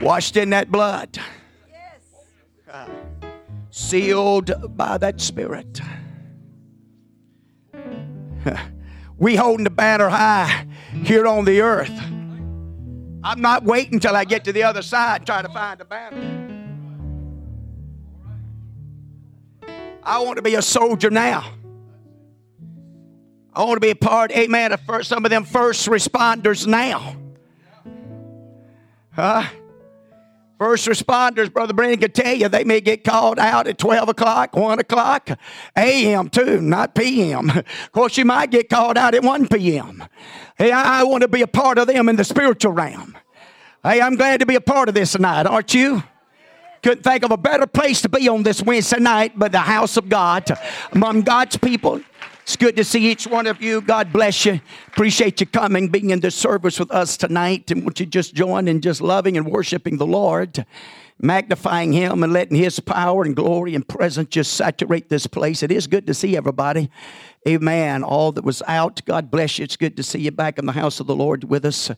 [0.00, 1.18] Washed in that blood.
[3.70, 5.80] sealed by that Spirit.
[9.18, 10.66] we holding the banner high
[11.04, 11.92] here on the earth.
[13.24, 15.84] I'm not waiting till I get to the other side and try to find the
[15.84, 16.36] banner.
[20.02, 21.52] I want to be a soldier now.
[23.52, 27.16] I want to be a part, amen, of first, some of them first responders now.
[29.12, 29.44] Huh?
[30.58, 34.56] First responders, Brother Brandon can tell you, they may get called out at 12 o'clock,
[34.56, 35.28] 1 o'clock,
[35.76, 36.30] a.m.
[36.30, 37.50] too, not p.m.
[37.50, 40.04] Of course, you might get called out at 1 p.m.
[40.56, 43.18] Hey, I, I want to be a part of them in the spiritual realm.
[43.82, 46.02] Hey, I'm glad to be a part of this tonight, aren't you?
[46.82, 49.98] Couldn't think of a better place to be on this Wednesday night but the house
[49.98, 50.50] of God,
[50.92, 52.00] among God's people.
[52.46, 53.80] It's good to see each one of you.
[53.80, 54.60] God bless you.
[54.86, 57.72] Appreciate you coming, being in this service with us tonight.
[57.72, 60.64] And would you just join in just loving and worshiping the Lord,
[61.20, 65.64] magnifying Him and letting His power and glory and presence just saturate this place.
[65.64, 66.88] It is good to see everybody.
[67.48, 68.04] Amen.
[68.04, 69.64] All that was out, God bless you.
[69.64, 71.90] It's good to see you back in the house of the Lord with us.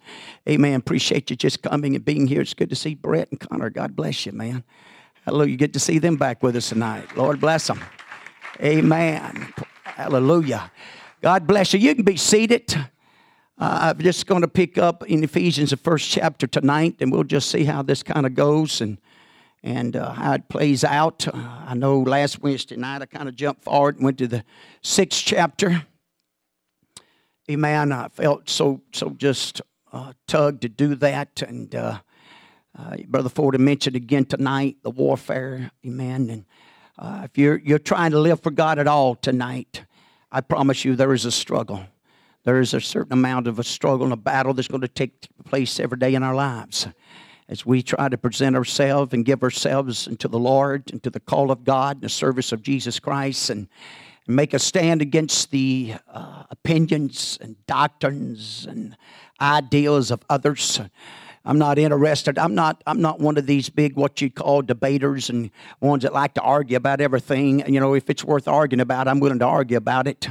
[0.49, 0.77] Amen.
[0.77, 2.41] Appreciate you just coming and being here.
[2.41, 3.69] It's good to see Brett and Connor.
[3.69, 4.65] God bless you, man.
[5.27, 5.59] Hallelujah.
[5.59, 7.15] Good to see them back with us tonight.
[7.19, 7.85] Lord bless them.
[8.63, 9.53] Amen.
[9.99, 10.71] Hallelujah.
[11.21, 11.81] God bless you.
[11.81, 12.73] You can be seated.
[12.73, 12.87] Uh,
[13.59, 17.51] I'm just going to pick up in Ephesians, the first chapter tonight, and we'll just
[17.51, 18.99] see how this kind of goes and
[19.65, 21.27] and uh, how it plays out.
[21.27, 24.45] Uh, I know last Wednesday night I kind of jumped forward and went to the
[24.83, 25.85] sixth chapter.
[27.51, 27.91] Amen.
[27.91, 29.61] I felt so so just
[29.93, 31.99] uh, tugged to do that, and uh,
[32.79, 35.73] uh, Brother Ford had mentioned again tonight the warfare.
[35.85, 36.31] Amen.
[36.31, 39.83] And if you're you're trying to live for God at all tonight,
[40.31, 41.85] I promise you there is a struggle.
[42.45, 45.27] There is a certain amount of a struggle and a battle that's going to take
[45.45, 46.87] place every day in our lives
[47.49, 51.51] as we try to present ourselves and give ourselves into the Lord, into the call
[51.51, 53.69] of God, and the service of Jesus Christ, and,
[54.27, 58.97] and make a stand against the uh, opinions and doctrines and
[59.41, 60.81] ideals of others.
[61.49, 62.39] I'm not interested.
[62.39, 62.83] I'm not.
[62.87, 65.51] I'm not one of these big what you call debaters and
[65.81, 67.67] ones that like to argue about everything.
[67.67, 70.29] You know, if it's worth arguing about, I'm willing to argue about it.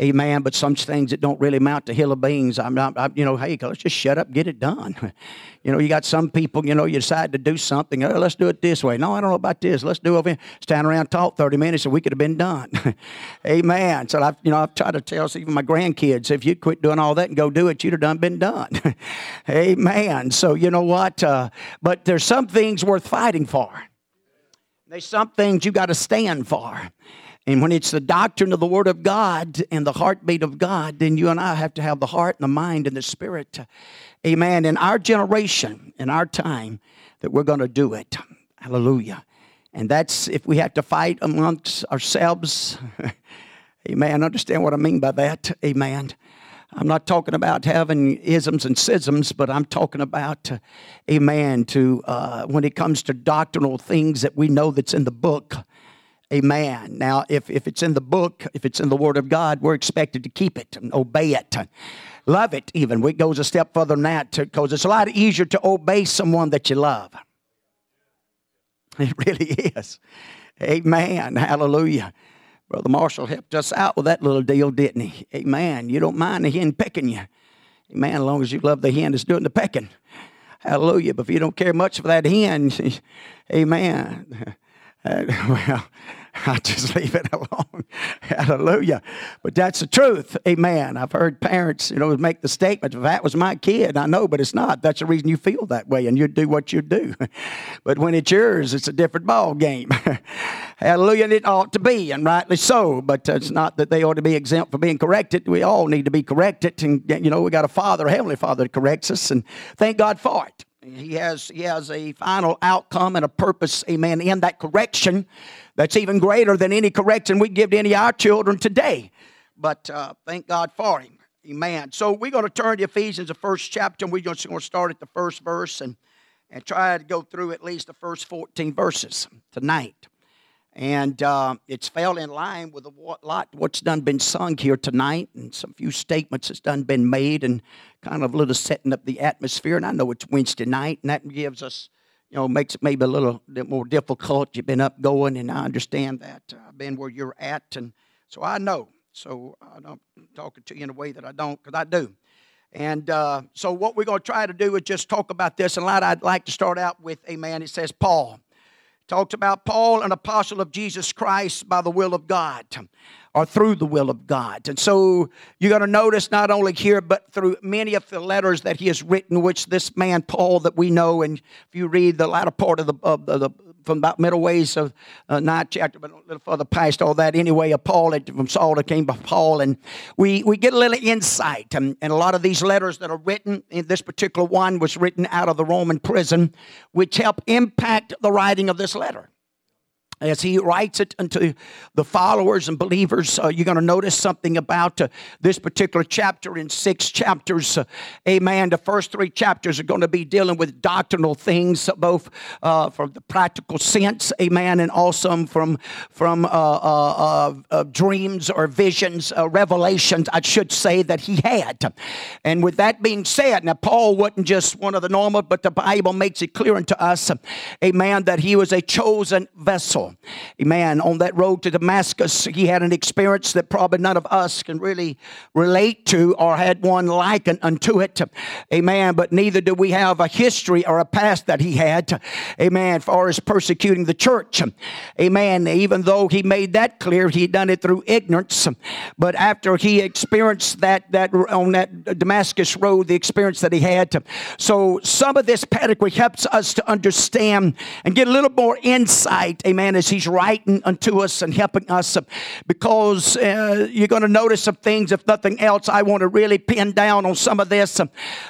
[0.00, 0.42] Amen.
[0.42, 3.24] But some things that don't really amount to hill of beans, I'm not, I'm, you
[3.24, 4.96] know, hey, let's just shut up, get it done.
[5.64, 8.02] You know, you got some people, you know, you decide to do something.
[8.04, 8.96] Oh, let's do it this way.
[8.96, 9.82] No, I don't know about this.
[9.82, 10.38] Let's do it.
[10.60, 12.70] Stand around, talk 30 minutes, and we could have been done.
[13.46, 14.08] Amen.
[14.08, 16.98] So I've, you know, I've tried to tell even my grandkids, if you quit doing
[16.98, 18.70] all that and go do it, you'd have done been done.
[19.50, 20.30] Amen.
[20.30, 21.22] So you know what?
[21.22, 21.50] Uh,
[21.82, 23.70] but there's some things worth fighting for.
[24.86, 26.80] There's some things you got to stand for.
[27.48, 30.98] And when it's the doctrine of the Word of God and the heartbeat of God,
[30.98, 33.58] then you and I have to have the heart and the mind and the spirit,
[34.26, 36.78] amen, in our generation, in our time,
[37.20, 38.18] that we're going to do it.
[38.56, 39.24] Hallelujah.
[39.72, 42.76] And that's if we have to fight amongst ourselves.
[43.90, 44.22] amen.
[44.22, 45.50] Understand what I mean by that?
[45.64, 46.10] Amen.
[46.74, 50.58] I'm not talking about having isms and schisms, but I'm talking about, uh,
[51.10, 55.10] amen, to uh, when it comes to doctrinal things that we know that's in the
[55.10, 55.56] book
[56.32, 56.98] Amen.
[56.98, 59.74] Now, if, if it's in the book, if it's in the Word of God, we're
[59.74, 61.56] expected to keep it and obey it.
[62.26, 63.02] Love it, even.
[63.04, 66.50] It goes a step further than that because it's a lot easier to obey someone
[66.50, 67.12] that you love.
[69.00, 69.46] It really
[69.76, 70.00] is.
[70.60, 71.36] Amen.
[71.36, 72.12] Hallelujah.
[72.68, 75.26] Brother Marshall helped us out with that little deal, didn't he?
[75.32, 75.88] Amen.
[75.88, 77.20] You don't mind the hen pecking you.
[77.92, 78.16] Amen.
[78.16, 79.88] As long as you love the hen that's doing the pecking.
[80.58, 81.14] Hallelujah.
[81.14, 82.72] But if you don't care much for that hen,
[83.54, 84.56] amen.
[85.04, 85.84] Uh, well,
[86.46, 87.84] I just leave it alone.
[88.22, 89.02] Hallelujah.
[89.42, 90.36] But that's the truth.
[90.46, 90.96] Amen.
[90.96, 94.28] I've heard parents, you know, make the statement, if that was my kid, I know,
[94.28, 94.82] but it's not.
[94.82, 97.14] That's the reason you feel that way and you do what you do.
[97.84, 99.90] But when it's yours, it's a different ball game.
[100.76, 101.24] Hallelujah.
[101.24, 103.00] And it ought to be, and rightly so.
[103.00, 105.48] But it's not that they ought to be exempt from being corrected.
[105.48, 106.82] We all need to be corrected.
[106.82, 109.42] And, you know, we got a Father, a Heavenly Father that corrects us, and
[109.76, 110.64] thank God for it.
[110.94, 115.26] He has, he has a final outcome and a purpose, amen, in that correction
[115.76, 119.10] that's even greater than any correction we give to any of our children today.
[119.56, 121.18] But uh, thank God for him.
[121.48, 121.92] Amen.
[121.92, 124.64] So we're going to turn to Ephesians, the first chapter, and we're just going to
[124.64, 125.96] start at the first verse and,
[126.50, 130.08] and try to go through at least the first 14 verses tonight.
[130.78, 132.92] And uh, it's fell in line with a
[133.22, 137.42] lot what's done been sung here tonight, and some few statements that's done been made,
[137.42, 137.60] and
[138.00, 139.76] kind of a little setting up the atmosphere.
[139.76, 141.88] And I know it's Wednesday night, and that gives us,
[142.30, 144.50] you know, makes it maybe a little bit more difficult.
[144.54, 146.54] You've been up going, and I understand that.
[146.68, 147.92] I've been where you're at, and
[148.28, 148.88] so I know.
[149.10, 149.98] So I'm
[150.36, 152.14] talking to you in a way that I don't, because I do.
[152.72, 155.76] And uh, so, what we're going to try to do is just talk about this.
[155.76, 157.62] And I'd like to start out with a man.
[157.62, 158.38] It says Paul
[159.08, 162.64] talks about Paul, an apostle of Jesus Christ by the will of God
[163.34, 164.68] or through the will of God.
[164.68, 168.62] And so you're going to notice not only here, but through many of the letters
[168.62, 172.18] that he has written, which this man, Paul, that we know, and if you read
[172.18, 173.50] the latter part of the, of the, the
[173.88, 174.92] from about middle ways of
[175.30, 178.74] uh, ninth chapter, but a little further past all that anyway, of Paul, from Saul
[178.74, 179.62] that came by Paul.
[179.62, 179.78] And
[180.18, 181.74] we, we get a little insight.
[181.74, 185.26] And, and a lot of these letters that are written, this particular one was written
[185.30, 186.54] out of the Roman prison,
[186.92, 189.30] which help impact the writing of this letter
[190.20, 191.52] as he writes it unto
[191.94, 195.08] the followers and believers, uh, you're going to notice something about uh,
[195.40, 197.78] this particular chapter in six chapters.
[197.78, 197.84] Uh,
[198.28, 198.70] amen.
[198.70, 202.30] The first three chapters are going to be dealing with doctrinal things, both
[202.62, 205.78] uh, from the practical sense, amen, and also from
[206.10, 211.92] from uh, uh, dreams or visions, revelations, I should say, that he had.
[212.44, 215.70] And with that being said, now Paul wasn't just one of the normal, but the
[215.70, 217.30] Bible makes it clear unto us,
[217.84, 220.07] amen, that he was a chosen vessel.
[220.60, 221.00] Amen.
[221.00, 224.78] On that road to Damascus, he had an experience that probably none of us can
[224.78, 225.18] really
[225.54, 228.20] relate to or had one likened unto it.
[228.72, 229.14] Amen.
[229.14, 232.20] But neither do we have a history or a past that he had.
[232.60, 233.00] Amen.
[233.00, 234.62] Far as persecuting the church.
[235.20, 235.66] Amen.
[235.68, 238.68] Even though he made that clear, he done it through ignorance.
[239.18, 244.24] But after he experienced that, that on that Damascus road, the experience that he had.
[244.58, 247.74] So some of this pedigree helps us to understand
[248.04, 249.62] and get a little more insight.
[249.66, 252.16] Amen as He's writing unto us and helping us
[252.66, 256.58] because uh, you're going to notice some things, if nothing else, I want to really
[256.58, 258.00] pin down on some of this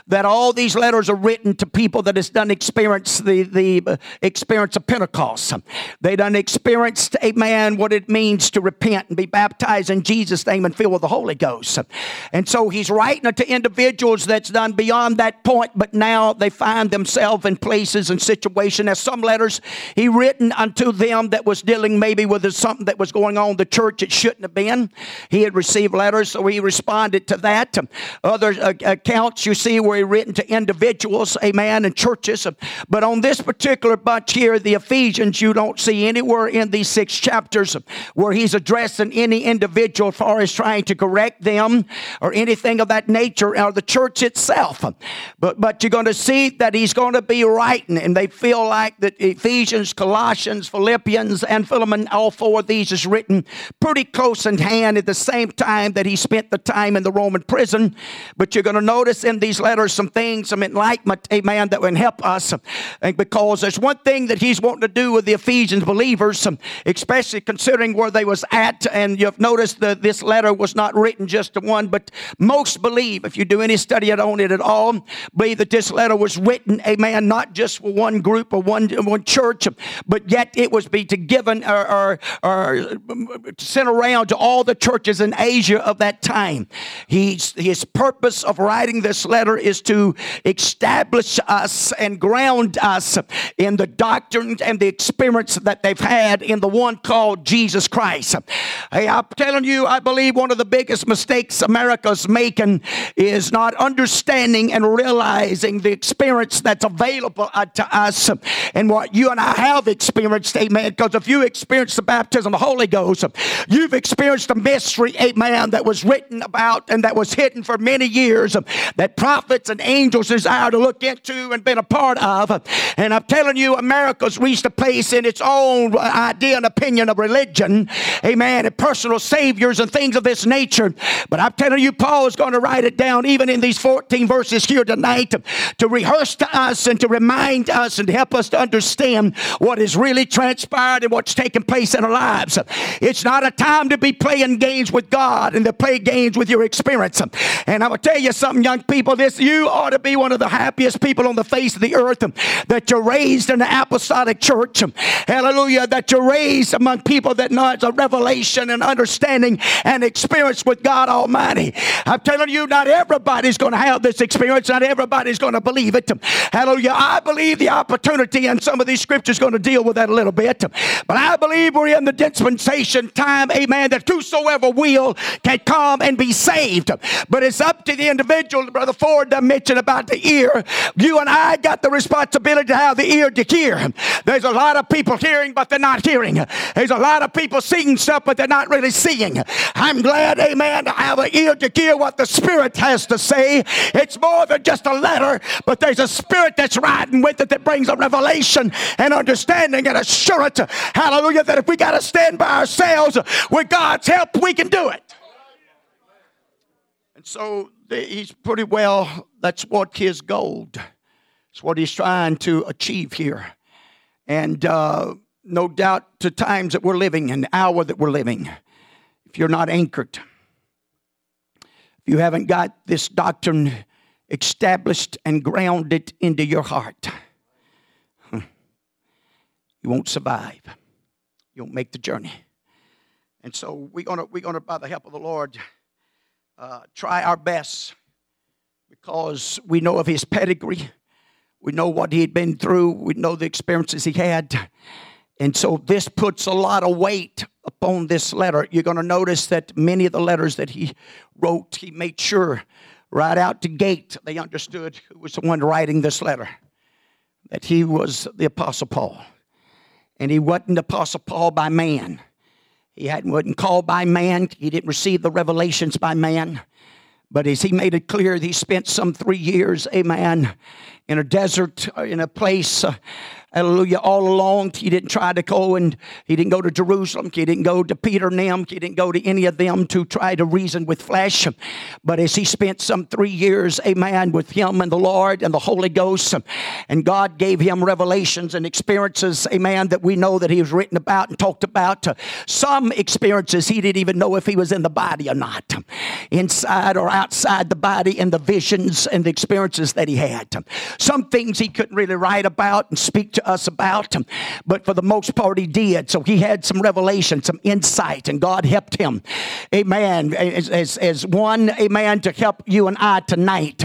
[0.06, 3.96] that all these letters are written to people that has done experience the, the uh,
[4.22, 5.54] experience of Pentecost.
[6.00, 10.64] They done experienced, amen, what it means to repent and be baptized in Jesus' name
[10.64, 11.78] and filled with the Holy Ghost.
[12.32, 16.90] And so he's writing to individuals that's done beyond that point, but now they find
[16.90, 18.88] themselves in places and situations.
[18.88, 19.60] As some letters
[19.94, 23.50] he written unto them that that was dealing maybe with something that was going on
[23.50, 24.90] in the church it shouldn't have been.
[25.28, 27.78] He had received letters, so he responded to that.
[28.24, 32.44] Other uh, accounts you see were written to individuals, amen, and churches.
[32.88, 37.16] But on this particular bunch here, the Ephesians, you don't see anywhere in these six
[37.16, 37.76] chapters
[38.14, 41.84] where he's addressing any individual as far as trying to correct them
[42.20, 44.84] or anything of that nature or the church itself.
[45.38, 48.66] But, but you're going to see that he's going to be writing, and they feel
[48.66, 53.44] like that Ephesians, Colossians, Philippians, and Philemon, all four of these is written
[53.80, 57.12] pretty close in hand at the same time that he spent the time in the
[57.12, 57.94] Roman prison.
[58.36, 61.94] But you're going to notice in these letters some things, some enlightenment, amen, that will
[61.94, 62.54] help us.
[63.02, 66.46] And because there's one thing that he's wanting to do with the Ephesians believers,
[66.86, 68.86] especially considering where they was at.
[68.92, 73.24] And you've noticed that this letter was not written just to one, but most believe,
[73.24, 75.04] if you do any study on it at all,
[75.36, 79.24] believe that this letter was written, amen, not just for one group or one, one
[79.24, 79.68] church,
[80.06, 82.98] but yet it was be to given or, or, or
[83.58, 86.68] sent around to all the churches in Asia of that time.
[87.06, 93.18] He's, his purpose of writing this letter is to establish us and ground us
[93.56, 98.36] in the doctrines and the experience that they've had in the one called Jesus Christ.
[98.92, 102.82] Hey, I'm telling you, I believe one of the biggest mistakes America's making
[103.16, 108.30] is not understanding and realizing the experience that's available to us
[108.74, 112.60] and what you and I have experienced, amen, because if you experienced the baptism of
[112.60, 113.24] the Holy Ghost,
[113.68, 118.04] you've experienced a mystery, amen, that was written about and that was hidden for many
[118.04, 118.56] years
[118.96, 122.50] that prophets and angels desire to look into and been a part of.
[122.96, 127.18] And I'm telling you, America's reached a place in its own idea and opinion of
[127.18, 127.88] religion,
[128.24, 130.94] amen, and personal saviors and things of this nature.
[131.30, 134.26] But I'm telling you, Paul is going to write it down even in these 14
[134.26, 135.34] verses here tonight
[135.78, 139.96] to, rehearse to us and to remind us and help us to understand what is
[139.96, 142.58] really transpired God and what's taking place in our lives.
[143.00, 146.50] It's not a time to be playing games with God and to play games with
[146.50, 147.22] your experience.
[147.66, 150.38] And I will tell you something, young people, this you ought to be one of
[150.38, 152.24] the happiest people on the face of the earth
[152.68, 154.82] that you're raised in the apostolic church.
[155.26, 155.86] Hallelujah.
[155.86, 160.82] That you're raised among people that know it's a revelation and understanding and experience with
[160.82, 161.74] God Almighty.
[162.06, 164.68] I'm telling you, not everybody's going to have this experience.
[164.68, 166.10] Not everybody's going to believe it.
[166.52, 166.92] Hallelujah.
[166.94, 170.14] I believe the opportunity and some of these scriptures going to deal with that a
[170.14, 170.64] little bit.
[171.06, 176.16] But I believe we're in the dispensation time, amen, that whosoever will can come and
[176.16, 176.90] be saved.
[177.28, 180.64] But it's up to the individual, Brother Ford mentioned about the ear.
[180.96, 183.92] You and I got the responsibility to have the ear to hear.
[184.24, 186.44] There's a lot of people hearing, but they're not hearing.
[186.74, 189.42] There's a lot of people seeing stuff, but they're not really seeing.
[189.74, 193.64] I'm glad, amen, to have an ear to hear what the Spirit has to say.
[193.94, 197.64] It's more than just a letter, but there's a Spirit that's riding with it that
[197.64, 200.60] brings a revelation and understanding and assurance.
[200.68, 203.18] Hallelujah, that if we got to stand by ourselves
[203.50, 205.14] with God's help, we can do it.
[207.16, 210.80] And so he's pretty well, that's what his gold.
[211.52, 213.52] It's what he's trying to achieve here.
[214.26, 218.48] And uh, no doubt to times that we're living, an hour that we're living,
[219.26, 220.18] if you're not anchored,
[221.60, 223.72] if you haven't got this doctrine
[224.30, 227.08] established and grounded into your heart,
[229.84, 230.62] won't survive.
[231.54, 232.32] You won't make the journey.
[233.42, 235.56] And so we're gonna we're gonna by the help of the Lord
[236.58, 237.94] uh, try our best
[238.90, 240.90] because we know of his pedigree.
[241.60, 242.92] We know what he had been through.
[242.92, 244.70] We know the experiences he had.
[245.40, 248.66] And so this puts a lot of weight upon this letter.
[248.70, 250.94] You're to notice that many of the letters that he
[251.36, 252.62] wrote, he made sure
[253.10, 256.48] right out the gate they understood who was the one writing this letter,
[257.50, 259.22] that he was the Apostle Paul.
[260.20, 262.20] And he wasn't Apostle Paul by man.
[262.96, 264.48] He hadn't wasn't called by man.
[264.58, 266.60] He didn't receive the revelations by man.
[267.30, 270.54] But as he made it clear, he spent some three years, amen,
[271.08, 272.94] in a desert, in a place uh,
[273.52, 273.96] Hallelujah.
[273.96, 277.30] All along, he didn't try to go and he didn't go to Jerusalem.
[277.32, 278.66] He didn't go to Peter and them.
[278.68, 281.48] He didn't go to any of them to try to reason with flesh.
[282.04, 285.58] But as he spent some three years, amen, with him and the Lord and the
[285.60, 286.34] Holy Ghost,
[286.90, 290.98] and God gave him revelations and experiences, amen, that we know that he was written
[290.98, 292.06] about and talked about.
[292.46, 295.74] Some experiences he didn't even know if he was in the body or not,
[296.30, 300.48] inside or outside the body, and the visions and the experiences that he had.
[300.98, 304.16] Some things he couldn't really write about and speak to us about,
[304.66, 306.10] but for the most part, he did.
[306.10, 309.22] So he had some revelation, some insight, and God helped him.
[309.74, 310.34] Amen.
[310.34, 313.84] As, as, as one, amen, to help you and I tonight.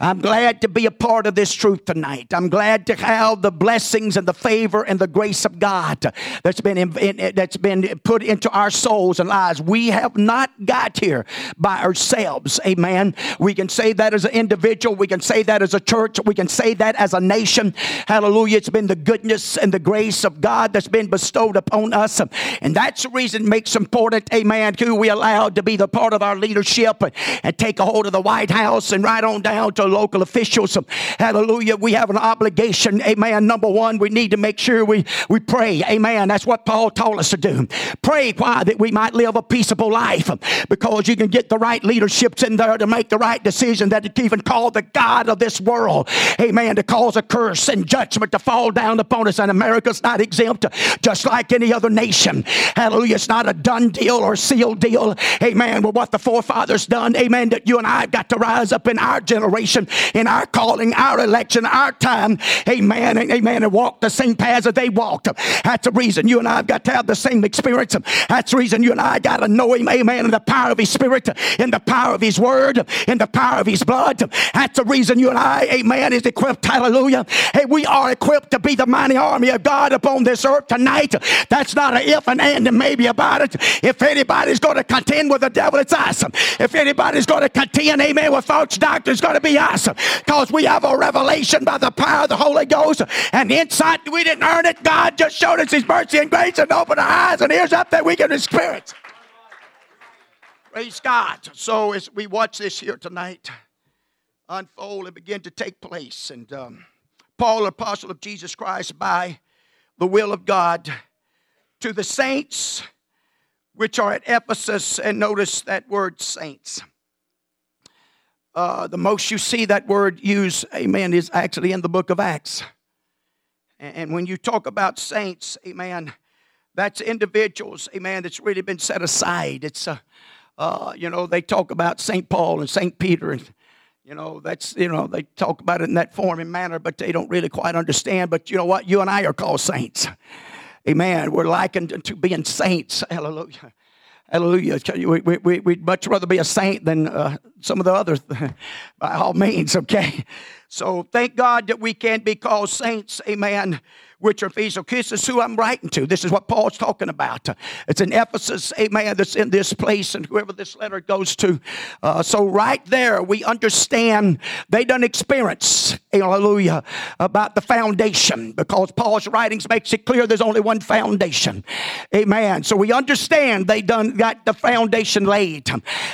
[0.00, 2.32] I'm glad to be a part of this truth tonight.
[2.32, 6.12] I'm glad to have the blessings and the favor and the grace of God
[6.42, 9.62] that's been in, in, that's been put into our souls and lives.
[9.62, 11.24] We have not got here
[11.56, 12.60] by ourselves.
[12.66, 13.14] Amen.
[13.38, 14.96] We can say that as an individual.
[14.96, 16.18] We can say that as a church.
[16.24, 17.74] We can say that as a nation.
[18.06, 18.56] Hallelujah.
[18.56, 22.20] It's been the goodness and the grace of God that's been bestowed upon us.
[22.60, 26.12] And that's the reason it makes important, amen, who we allowed to be the part
[26.12, 27.02] of our leadership
[27.42, 30.76] and take a hold of the White House and right on down to local officials.
[31.18, 31.76] Hallelujah.
[31.76, 33.46] We have an obligation, amen.
[33.46, 36.28] Number one, we need to make sure we, we pray, amen.
[36.28, 37.68] That's what Paul told us to do.
[38.02, 38.64] Pray, why?
[38.64, 40.30] That we might live a peaceable life
[40.68, 44.04] because you can get the right leaderships in there to make the right decision that
[44.04, 46.08] it even called the God of this world,
[46.40, 50.20] amen, to cause a curse and judgment to fall down upon us, and America's not
[50.20, 50.64] exempt,
[51.02, 52.44] just like any other nation.
[52.76, 53.16] Hallelujah.
[53.16, 55.16] It's not a done deal or sealed deal.
[55.42, 55.82] Amen.
[55.82, 57.16] With what the forefathers done.
[57.16, 57.48] Amen.
[57.48, 60.94] That you and I have got to rise up in our generation, in our calling,
[60.94, 62.38] our election, our time.
[62.68, 63.18] Amen.
[63.18, 63.64] Amen.
[63.64, 65.28] And walk the same paths that they walked.
[65.64, 67.96] That's the reason you and I have got to have the same experience.
[68.28, 69.88] That's the reason you and I got to know Him.
[69.88, 70.26] Amen.
[70.26, 73.58] In the power of His Spirit, in the power of His Word, in the power
[73.58, 74.18] of His blood.
[74.54, 76.64] That's the reason you and I, amen, is equipped.
[76.64, 77.26] Hallelujah.
[77.52, 81.14] Hey, we are equipped to be the mighty army of God upon this earth tonight.
[81.48, 83.84] That's not an if and and and maybe about it.
[83.84, 86.24] If anybody's going to contend with the devil, it's us.
[86.58, 89.88] If anybody's going to contend, amen, with false doctrine, it's going to be us.
[90.18, 94.00] Because we have a revelation by the power of the Holy Ghost and insight.
[94.10, 94.82] We didn't earn it.
[94.82, 97.90] God just showed us His mercy and grace and opened our eyes and ears up
[97.90, 98.94] that we can experience.
[100.72, 101.48] Praise God.
[101.54, 103.50] So as we watch this here tonight
[104.48, 106.84] unfold and begin to take place, and um,
[107.38, 109.38] Paul, apostle of Jesus Christ, by
[109.96, 110.92] the will of God,
[111.80, 112.82] to the saints
[113.74, 116.82] which are at Ephesus, and notice that word saints.
[118.56, 122.18] Uh, the most you see that word used, amen, is actually in the book of
[122.18, 122.64] Acts.
[123.78, 126.12] And when you talk about saints, amen,
[126.74, 129.62] that's individuals, amen, that's really been set aside.
[129.62, 129.98] It's, uh,
[130.58, 132.28] uh, you know, they talk about St.
[132.28, 132.98] Paul and St.
[132.98, 133.48] Peter and
[134.08, 136.96] you know, that's, you know, they talk about it in that form and manner, but
[136.96, 138.30] they don't really quite understand.
[138.30, 138.88] But you know what?
[138.88, 140.08] You and I are called saints.
[140.88, 141.30] Amen.
[141.30, 143.04] We're likened to being saints.
[143.10, 143.70] Hallelujah.
[144.30, 144.78] Hallelujah.
[144.96, 148.20] We, we, we'd much rather be a saint than uh, some of the others,
[148.98, 150.24] by all means, okay?
[150.68, 153.20] So thank God that we can be called saints.
[153.28, 153.78] Amen
[154.20, 154.84] which are Ephesus.
[154.84, 156.06] This is who I'm writing to.
[156.06, 157.48] This is what Paul's talking about.
[157.86, 161.60] It's in Ephesus, amen, that's in this place, and whoever this letter goes to.
[162.02, 166.82] Uh, so, right there, we understand they done experience, hallelujah,
[167.20, 171.64] about the foundation because Paul's writings makes it clear there's only one foundation.
[172.14, 172.64] Amen.
[172.64, 175.70] So, we understand they done got the foundation laid.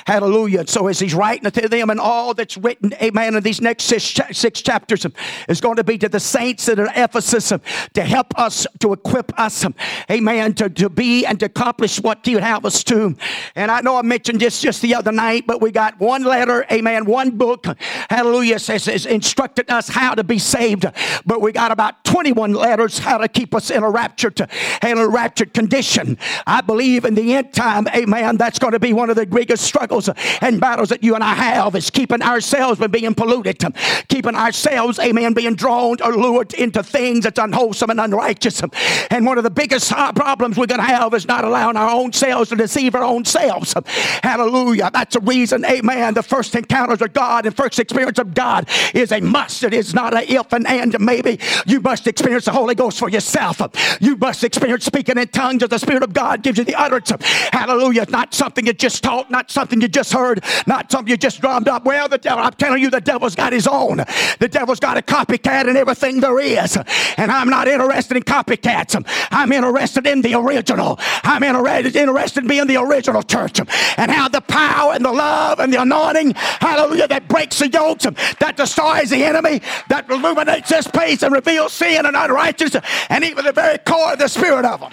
[0.06, 0.66] Hallelujah.
[0.66, 4.20] So, as he's writing to them, and all that's written, amen, in these next six,
[4.32, 5.06] six chapters
[5.49, 7.52] is going to be to the saints that are Ephesus
[7.94, 9.64] to help us, to equip us,
[10.10, 13.16] amen, to, to be and to accomplish what you have us to.
[13.54, 16.66] And I know I mentioned this just the other night, but we got one letter,
[16.70, 17.66] amen, one book,
[18.10, 20.86] hallelujah, says, says instructed us how to be saved.
[21.24, 24.40] But we got about 21 letters how to keep us in a raptured,
[24.82, 26.18] in a raptured condition.
[26.46, 29.64] I believe in the end time, amen, that's going to be one of the biggest
[29.64, 30.10] struggles
[30.40, 33.62] and battles that you and I have is keeping ourselves from being polluted,
[34.08, 38.62] keeping ourselves, amen, being drawn or lured into things that's unwholesome and unrighteous.
[39.10, 42.12] And one of the biggest problems we're going to have is not allowing our own
[42.12, 43.74] selves to deceive our own selves.
[44.22, 44.90] Hallelujah.
[44.92, 49.12] That's the reason, amen, the first encounters of God and first experience of God is
[49.12, 49.62] a must.
[49.62, 51.38] It is not an if and and maybe.
[51.66, 53.60] You must experience the Holy Ghost for yourself.
[54.00, 57.12] You must experience speaking in tongues as the Spirit of God gives you the utterance.
[57.52, 58.02] Hallelujah.
[58.02, 61.40] It's Not something you just taught, not something you just heard, not something you just
[61.40, 61.84] drummed up.
[61.84, 63.98] Well, the devil, I'm telling you, the devil's got his own.
[64.38, 66.76] The devil's got a copycat and everything there is.
[67.16, 68.94] And I'm not interested in copycats.
[69.30, 70.96] I'm interested in the original.
[71.22, 75.60] I'm interested interested in being the original church and how the power and the love
[75.60, 80.86] and the anointing, hallelujah, that breaks the yokes, that destroys the enemy, that illuminates this
[80.86, 84.80] place and reveals sin and unrighteousness, and even the very core of the spirit of
[84.80, 84.92] them.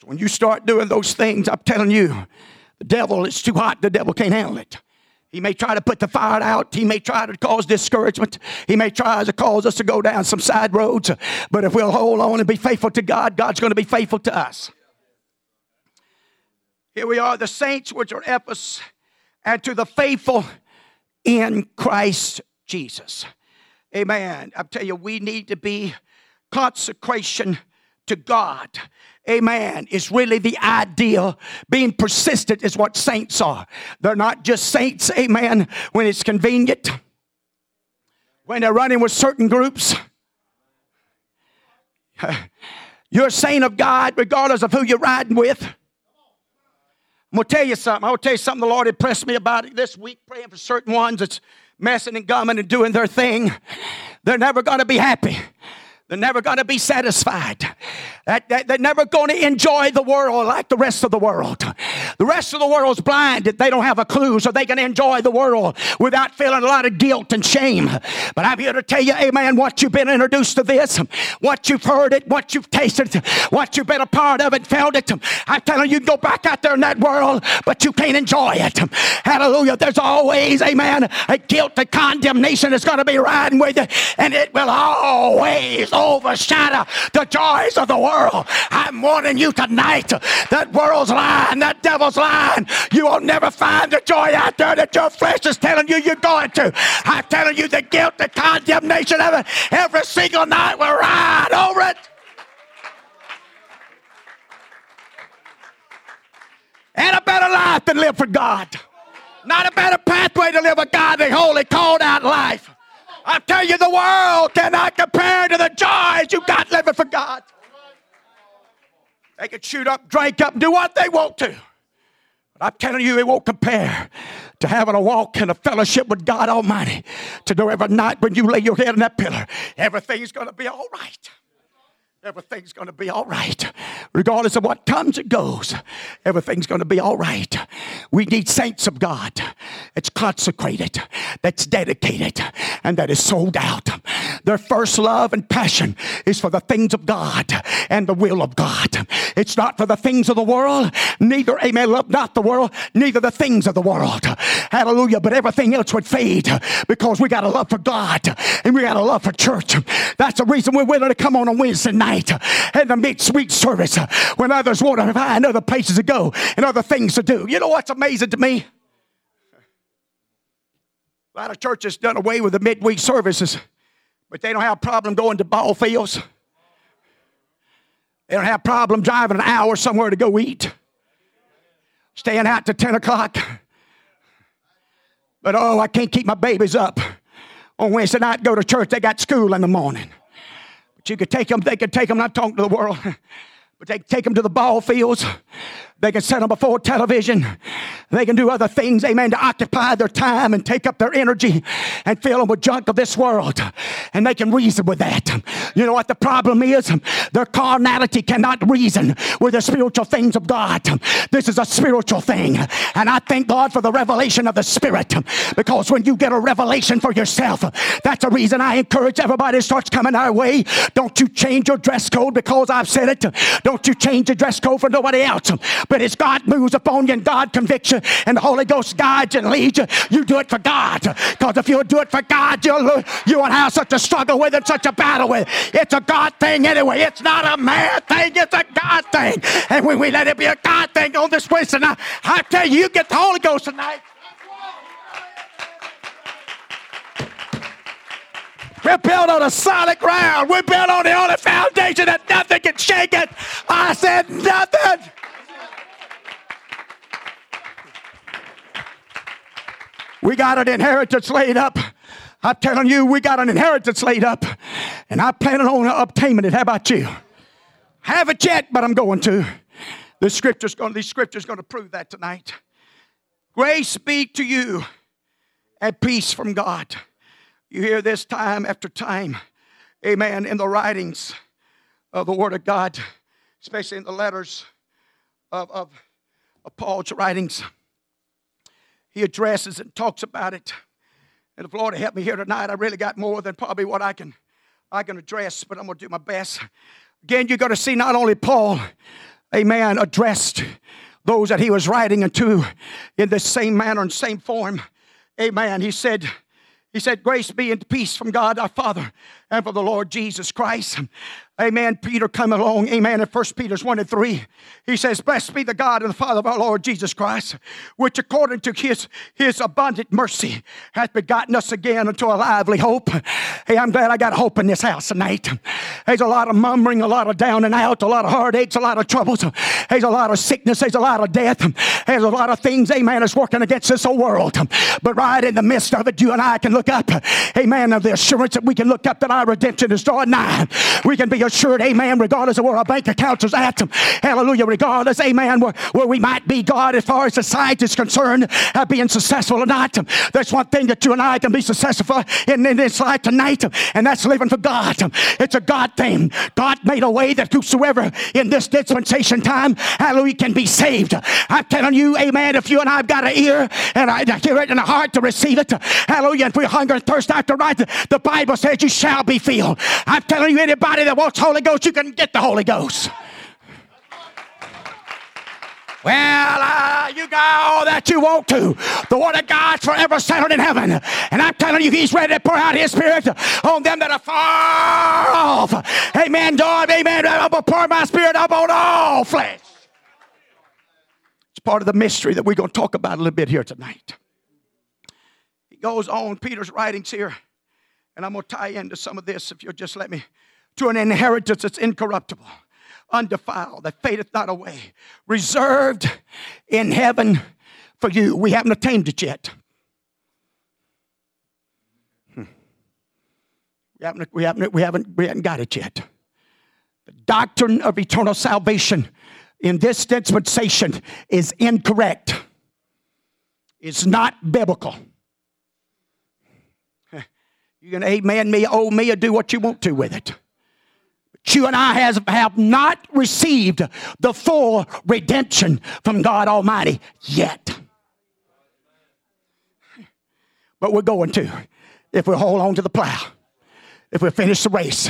[0.00, 2.26] So when you start doing those things, I'm telling you,
[2.78, 4.78] the devil is too hot, the devil can't handle it.
[5.32, 6.74] He may try to put the fire out.
[6.74, 8.38] He may try to cause discouragement.
[8.66, 11.10] He may try to cause us to go down some side roads.
[11.50, 14.18] But if we'll hold on and be faithful to God, God's going to be faithful
[14.20, 14.72] to us.
[16.94, 18.80] Here we are, the saints which are Ephesus,
[19.44, 20.44] and to the faithful
[21.24, 23.24] in Christ Jesus.
[23.96, 24.50] Amen.
[24.56, 25.94] I tell you, we need to be
[26.50, 27.58] consecration
[28.10, 28.78] to God
[29.28, 31.38] amen, is really the ideal.
[31.68, 33.66] Being persistent is what saints are.
[34.00, 36.90] They're not just saints, amen, when it's convenient,
[38.44, 39.94] when they're running with certain groups.
[43.10, 45.62] You're a saint of God regardless of who you're riding with.
[45.62, 48.04] I'm going to tell you something.
[48.04, 50.48] I'm going to tell you something the Lord impressed me about it this week, praying
[50.48, 51.40] for certain ones that's
[51.76, 53.52] messing and gumming and doing their thing.
[54.22, 55.38] They're never going to be happy.
[56.10, 57.64] They're never going to be satisfied.
[58.26, 61.64] They're never going to enjoy the world like the rest of the world.
[62.18, 63.44] The rest of the world's blind.
[63.44, 66.84] They don't have a clue, so they can enjoy the world without feeling a lot
[66.84, 67.86] of guilt and shame.
[68.34, 70.96] But I'm here to tell you, amen, what you've been introduced to this,
[71.38, 73.14] what you've heard it, what you've tasted,
[73.50, 75.12] what you've been a part of it, felt it.
[75.46, 78.54] I'm telling you, you go back out there in that world, but you can't enjoy
[78.56, 78.78] it.
[79.24, 79.76] Hallelujah.
[79.76, 83.86] There's always, amen, a guilt, a condemnation that's going to be riding with you,
[84.18, 88.46] and it will always overshadow the joys of the world.
[88.70, 92.66] I'm warning you tonight that world's lying, that devil's lying.
[92.92, 96.16] You will never find the joy out there that your flesh is telling you you're
[96.16, 96.72] going to.
[97.04, 101.80] I'm telling you the guilt, the condemnation of it every single night will ride over
[101.82, 101.96] it.
[106.94, 108.68] And a better life than live for God.
[109.46, 112.70] Not a better pathway to live a godly, holy, called out life.
[113.24, 117.42] I tell you, the world cannot compare to the joys you got living for God.
[119.38, 121.54] They can shoot up, drink up, do what they want to.
[122.54, 124.10] But I'm telling you, it won't compare
[124.60, 127.04] to having a walk and a fellowship with God Almighty.
[127.46, 129.46] To know every night when you lay your head on that pillar,
[129.78, 131.30] everything's going to be all right.
[132.22, 133.72] Everything's going to be all right.
[134.12, 135.74] Regardless of what comes and goes,
[136.22, 137.56] everything's going to be all right.
[138.10, 139.40] We need saints of God
[139.94, 141.02] that's consecrated,
[141.40, 142.38] that's dedicated,
[142.84, 143.88] and that is sold out.
[144.44, 147.54] Their first love and passion is for the things of God
[147.88, 149.06] and the will of God.
[149.34, 153.20] It's not for the things of the world, neither, amen, love not the world, neither
[153.20, 154.26] the things of the world.
[154.70, 155.20] Hallelujah.
[155.20, 156.50] But everything else would fade
[156.86, 158.28] because we got a love for God
[158.62, 159.74] and we got a love for church.
[160.18, 162.09] That's the reason we're willing to come on a Wednesday night
[162.74, 163.96] and the mid sweet service
[164.36, 167.46] when others want to find other places to go and other things to do.
[167.48, 168.66] You know what's amazing to me?
[171.34, 173.56] A lot of churches done away with the midweek services,
[174.28, 176.20] but they don't have a problem going to ball fields.
[178.28, 180.72] They don't have a problem driving an hour somewhere to go eat,
[182.14, 183.36] staying out to 10 o'clock.
[185.42, 187.00] But oh, I can't keep my babies up
[187.80, 188.90] on Wednesday night, go to church.
[188.90, 190.10] They got school in the morning.
[191.00, 192.98] But you could take them, they could take them, not talking to the world,
[193.78, 195.24] but they take them to the ball fields.
[196.00, 197.46] They can set them before television.
[198.10, 201.62] They can do other things, amen, to occupy their time and take up their energy
[202.04, 203.60] and fill them with junk of this world.
[204.14, 205.28] And they can reason with that.
[205.74, 206.90] You know what the problem is?
[207.32, 210.82] Their carnality cannot reason with the spiritual things of God.
[211.30, 212.56] This is a spiritual thing.
[212.94, 215.14] And I thank God for the revelation of the Spirit
[215.54, 217.60] because when you get a revelation for yourself,
[218.02, 220.64] that's the reason I encourage everybody that starts coming our way.
[220.94, 223.24] Don't you change your dress code because I've said it.
[223.62, 225.50] Don't you change your dress code for nobody else.
[225.90, 229.34] But as God moves upon you and God convicts you and the Holy Ghost guides
[229.34, 231.00] and leads you, you do it for God.
[231.02, 234.54] Because if you do it for God, you'll, you won't have such a struggle with
[234.54, 235.74] it, such a battle with it.
[235.74, 237.00] It's a God thing anyway.
[237.00, 239.42] It's not a man thing, it's a God thing.
[239.68, 242.68] And when we let it be a God thing on this Wednesday night, I tell
[242.68, 244.00] you, you get the Holy Ghost tonight.
[248.84, 250.48] We're built on a solid ground.
[250.48, 253.28] We're built on the only foundation that nothing can shake it.
[253.68, 255.10] I said nothing.
[260.22, 261.78] We got an inheritance laid up.
[262.42, 264.44] I'm telling you, we got an inheritance laid up,
[265.08, 266.52] and I'm planning on obtaining it.
[266.52, 267.08] How about you?
[268.00, 269.46] Haven't yet, but I'm going to.
[270.20, 272.52] The scripture's going, these scriptures going to prove that tonight.
[273.54, 274.84] Grace be to you
[275.80, 276.94] and peace from God.
[277.70, 279.36] You hear this time after time,
[280.04, 281.32] amen, in the writings
[282.12, 282.98] of the Word of God,
[283.62, 284.66] especially in the letters
[285.52, 285.90] of, of,
[286.64, 287.62] of Paul's writings
[289.10, 290.72] he addresses and talks about it.
[291.56, 294.12] And if Lord help me here tonight, I really got more than probably what I
[294.12, 294.34] can
[294.92, 296.60] I can address, but I'm gonna do my best.
[297.22, 298.80] Again, you're gonna see not only Paul,
[299.52, 300.64] a man addressed
[301.24, 302.64] those that he was writing into
[303.16, 304.80] in the same manner and same form.
[305.40, 305.80] Amen.
[305.80, 306.28] He said,
[306.92, 309.12] he said, Grace be and peace from God our Father
[309.50, 310.98] and for the Lord Jesus Christ.
[311.60, 311.96] Amen.
[311.96, 312.88] Peter come along.
[312.88, 313.20] Amen.
[313.20, 314.44] In 1 Peter's 1 and 3,
[314.86, 317.56] he says, Blessed be the God and the Father of our Lord Jesus Christ,
[317.96, 323.10] which according to his, his abundant mercy hath begotten us again unto a lively hope.
[323.66, 325.50] Hey, I'm glad I got hope in this house tonight.
[326.06, 328.76] There's a lot of murmuring, a lot of down and out, a lot of heartaches,
[328.76, 329.44] a lot of troubles.
[329.90, 331.58] There's a lot of sickness, there's a lot of death.
[332.06, 334.56] There's a lot of things, amen, that's working against this whole world.
[335.02, 337.10] But right in the midst of it, you and I can look up,
[337.54, 340.66] amen, of the assurance that we can look up that redemption is drawing nigh.
[341.04, 343.80] We can be assured, amen, regardless of where our bank accounts is at.
[344.22, 348.46] Hallelujah, regardless, amen, where, where we might be, God, as far as society is concerned,
[348.74, 349.96] uh, being successful or not.
[350.32, 353.64] There's one thing that you and I can be successful in, in this life tonight,
[353.94, 354.96] and that's living for God.
[355.40, 356.30] It's a God thing.
[356.54, 361.14] God made a way that whosoever in this dispensation time, hallelujah, can be saved.
[361.48, 364.70] I'm telling you, amen, if you and I've got an ear and I hear it
[364.70, 368.18] in a heart to receive it, hallelujah, if we hunger and thirst after right, the
[368.22, 369.78] Bible says you shall be filled.
[370.06, 373.10] I'm telling you, anybody that wants Holy Ghost, you can get the Holy Ghost.
[376.02, 378.74] Well, uh, you got all that you want to.
[379.10, 380.92] The Word of God's forever settled in heaven.
[381.30, 383.28] And I'm telling you, He's ready to pour out His Spirit
[383.64, 386.16] on them that are far off.
[386.16, 386.90] Amen, God.
[386.90, 387.26] Amen.
[387.26, 389.60] I will pour my Spirit up on all flesh.
[391.50, 393.64] It's part of the mystery that we're going to talk about a little bit here
[393.64, 394.16] tonight.
[395.68, 397.36] He goes on, Peter's writings here,
[398.16, 400.24] and I'm going to tie into some of this if you'll just let me,
[400.76, 402.46] to an inheritance that's incorruptible
[403.12, 404.92] undefiled, that fadeth not away,
[405.26, 406.10] reserved
[406.68, 407.40] in heaven
[407.98, 408.36] for you.
[408.36, 409.50] We haven't attained it yet.
[412.34, 412.44] Hmm.
[413.98, 416.02] We haven't, we, haven't, we, haven't, we haven't got it yet.
[417.06, 419.08] The doctrine of eternal salvation
[419.60, 422.34] in this dispensation is incorrect.
[423.80, 424.94] It's not biblical.
[427.80, 430.34] You can amen me, owe me, or do what you want to with it
[431.32, 433.82] But you and I has, have not received
[434.20, 437.78] the full redemption from God Almighty yet.
[440.78, 441.50] But we're going to
[442.12, 443.18] if we hold on to the plow,
[444.10, 445.08] if we finish the race.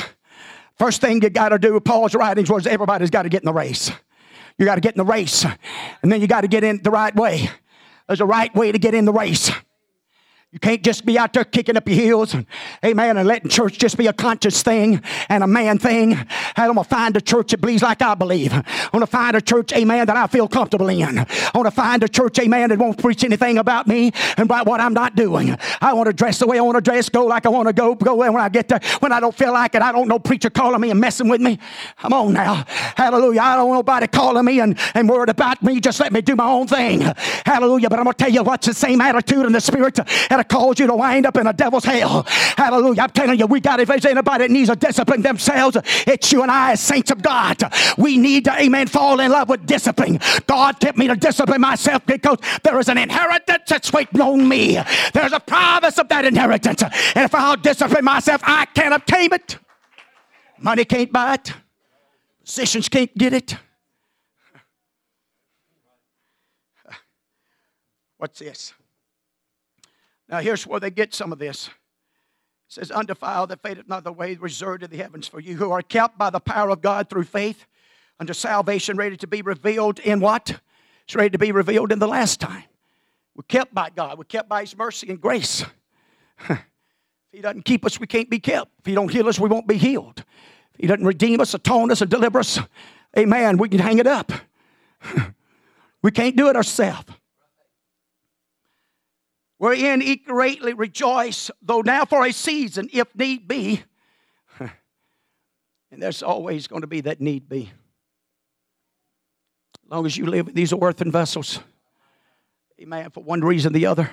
[0.79, 3.47] First thing you got to do, with Paul's writings was everybody's got to get in
[3.47, 3.91] the race.
[4.59, 5.45] You got to get in the race,
[6.03, 7.49] and then you got to get in the right way.
[8.07, 9.51] There's a right way to get in the race.
[10.53, 12.45] You can't just be out there kicking up your heels and,
[12.85, 16.19] amen, and letting church just be a conscious thing and a man thing.
[16.57, 18.53] I'm going to find a church that believes like I believe.
[18.53, 21.21] I'm going to find a church, amen, that I feel comfortable in.
[21.21, 24.67] I want to find a church, amen, that won't preach anything about me and about
[24.67, 25.57] what I'm not doing.
[25.81, 27.73] I want to dress the way I want to dress, go like I want to
[27.73, 28.81] go, go when I get there.
[28.99, 31.41] When I don't feel like it, I don't know preacher calling me and messing with
[31.41, 31.61] me.
[31.99, 32.65] Come on now.
[32.97, 33.41] Hallelujah.
[33.41, 35.79] I don't want nobody calling me and, and worried about me.
[35.79, 37.03] Just let me do my own thing.
[37.47, 37.89] Hallelujah.
[37.89, 39.97] But I'm going to tell you what's the same attitude in the spirit.
[40.29, 42.25] And to cause you to wind up in a devil's hell.
[42.27, 43.03] Hallelujah.
[43.03, 45.77] I'm telling you, we got, if there's anybody that needs to discipline themselves,
[46.07, 47.63] it's you and I as saints of God.
[47.97, 50.21] We need to, amen, fall in love with discipline.
[50.47, 54.79] God kept me to discipline myself because there is an inheritance that's waiting on me.
[55.13, 56.83] There's a promise of that inheritance.
[56.83, 59.59] And if I'll discipline myself, I can't obtain it.
[60.59, 61.53] Money can't buy it.
[62.45, 63.57] Positions can't get it.
[68.19, 68.75] What's this?
[70.31, 71.67] Now, here's where they get some of this.
[71.67, 75.73] It says, undefiled that fadeth not the way reserved in the heavens for you, who
[75.73, 77.67] are kept by the power of God through faith
[78.21, 80.61] unto salvation, ready to be revealed in what?
[81.05, 82.63] It's ready to be revealed in the last time.
[83.35, 84.19] We're kept by God.
[84.19, 85.65] We're kept by His mercy and grace.
[86.49, 86.61] if
[87.33, 88.71] He doesn't keep us, we can't be kept.
[88.79, 90.23] If He don't heal us, we won't be healed.
[90.75, 92.61] If He doesn't redeem us, atone us, and deliver us,
[93.19, 94.31] amen, we can hang it up.
[96.03, 97.11] we can't do it ourselves
[99.61, 103.83] wherein ye greatly rejoice, though now for a season, if need be.
[104.59, 104.71] and
[106.03, 107.71] there's always going to be that need be.
[109.85, 111.61] As long as you live these earthen vessels,
[112.81, 114.11] amen, for one reason or the other.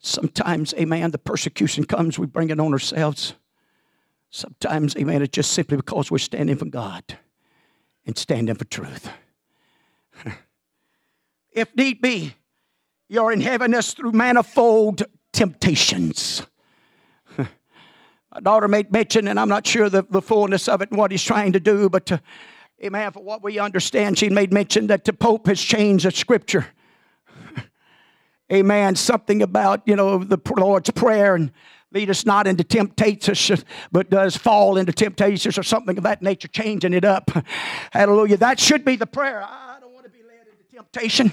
[0.00, 3.32] Sometimes, amen, the persecution comes, we bring it on ourselves.
[4.28, 7.02] Sometimes, amen, it's just simply because we're standing for God
[8.04, 9.08] and standing for truth.
[11.52, 12.34] if need be,
[13.08, 16.46] you're in heaviness through manifold temptations.
[17.38, 21.10] My daughter made mention, and I'm not sure the, the fullness of it and what
[21.10, 22.22] he's trying to do, but uh, to,
[22.84, 26.66] amen, for what we understand, she made mention that the Pope has changed the scripture.
[28.52, 28.96] amen.
[28.96, 31.50] Something about, you know, the Lord's Prayer and
[31.92, 36.48] lead us not into temptations, but does fall into temptations or something of that nature,
[36.48, 37.30] changing it up.
[37.90, 38.36] Hallelujah.
[38.36, 39.42] That should be the prayer.
[39.42, 41.32] I don't want to be led into temptation.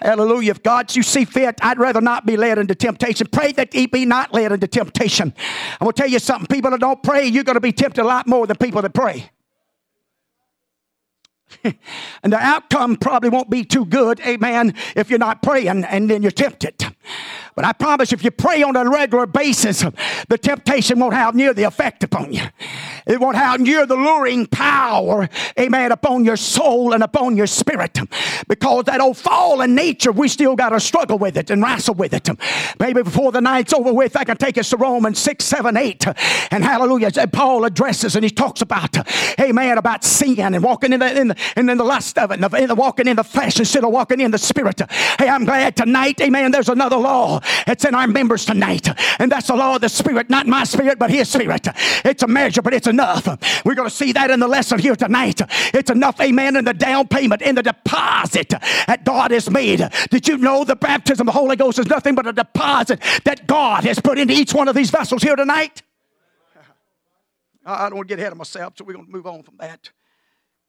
[0.00, 0.52] Hallelujah.
[0.52, 3.26] If God you see fit, I'd rather not be led into temptation.
[3.30, 5.34] Pray that he be not led into temptation.
[5.80, 6.46] I'm going to tell you something.
[6.46, 8.94] People that don't pray, you're going to be tempted a lot more than people that
[8.94, 9.30] pray.
[12.22, 16.22] and the outcome probably won't be too good, amen, if you're not praying and then
[16.22, 16.84] you're tempted.
[17.58, 19.84] But I promise if you pray on a regular basis,
[20.28, 22.42] the temptation won't have near the effect upon you.
[23.04, 27.98] It won't have near the luring power, amen, upon your soul and upon your spirit.
[28.46, 32.14] Because that old fallen nature, we still got to struggle with it and wrestle with
[32.14, 32.28] it.
[32.78, 36.06] Maybe before the night's over with, I can take us to Romans 6, 7, 8.
[36.52, 38.96] And hallelujah, Paul addresses and he talks about,
[39.40, 42.70] amen, about sin and walking in the, in the, in the lust of it, and
[42.70, 44.80] the walking in the flesh instead of walking in the spirit.
[45.18, 48.88] Hey, I'm glad tonight, amen, there's another law it's in our members tonight.
[49.18, 51.66] And that's the law of the Spirit, not my spirit, but His Spirit.
[52.04, 53.26] It's a measure, but it's enough.
[53.64, 55.40] We're going to see that in the lesson here tonight.
[55.74, 59.88] It's enough, amen, in the down payment, in the deposit that God has made.
[60.10, 63.46] Did you know the baptism of the Holy Ghost is nothing but a deposit that
[63.46, 65.82] God has put into each one of these vessels here tonight?
[67.66, 69.56] I don't want to get ahead of myself, so we're going to move on from
[69.58, 69.90] that.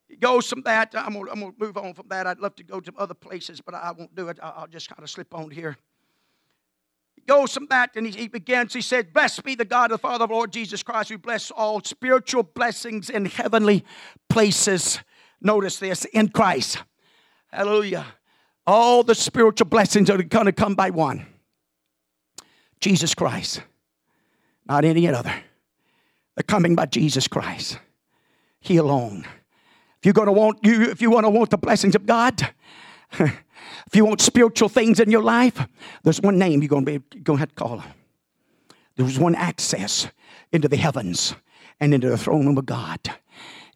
[0.09, 0.93] It goes from that.
[0.95, 2.25] I'm going, to, move on from that.
[2.25, 4.39] I'd love to go to other places, but I won't do it.
[4.41, 5.77] I'll just kind of slip on here
[7.29, 8.73] goes from that and he, he begins.
[8.73, 11.51] He said, Blessed be the God, of the Father of Lord Jesus Christ, who bless
[11.51, 13.85] all spiritual blessings in heavenly
[14.29, 14.99] places.
[15.39, 16.81] Notice this in Christ.
[17.51, 18.05] Hallelujah.
[18.65, 21.25] All the spiritual blessings are going to come by one
[22.81, 23.61] Jesus Christ,
[24.65, 25.33] not any other.
[26.35, 27.77] They're coming by Jesus Christ.
[28.59, 29.25] He alone.
[29.99, 32.49] If you're going to want you, if you want to want the blessings of God,
[33.87, 35.67] If you want spiritual things in your life,
[36.03, 37.83] there's one name you're going to be going to have to call.
[38.95, 40.07] There's one access
[40.51, 41.35] into the heavens
[41.79, 42.99] and into the throne room of God.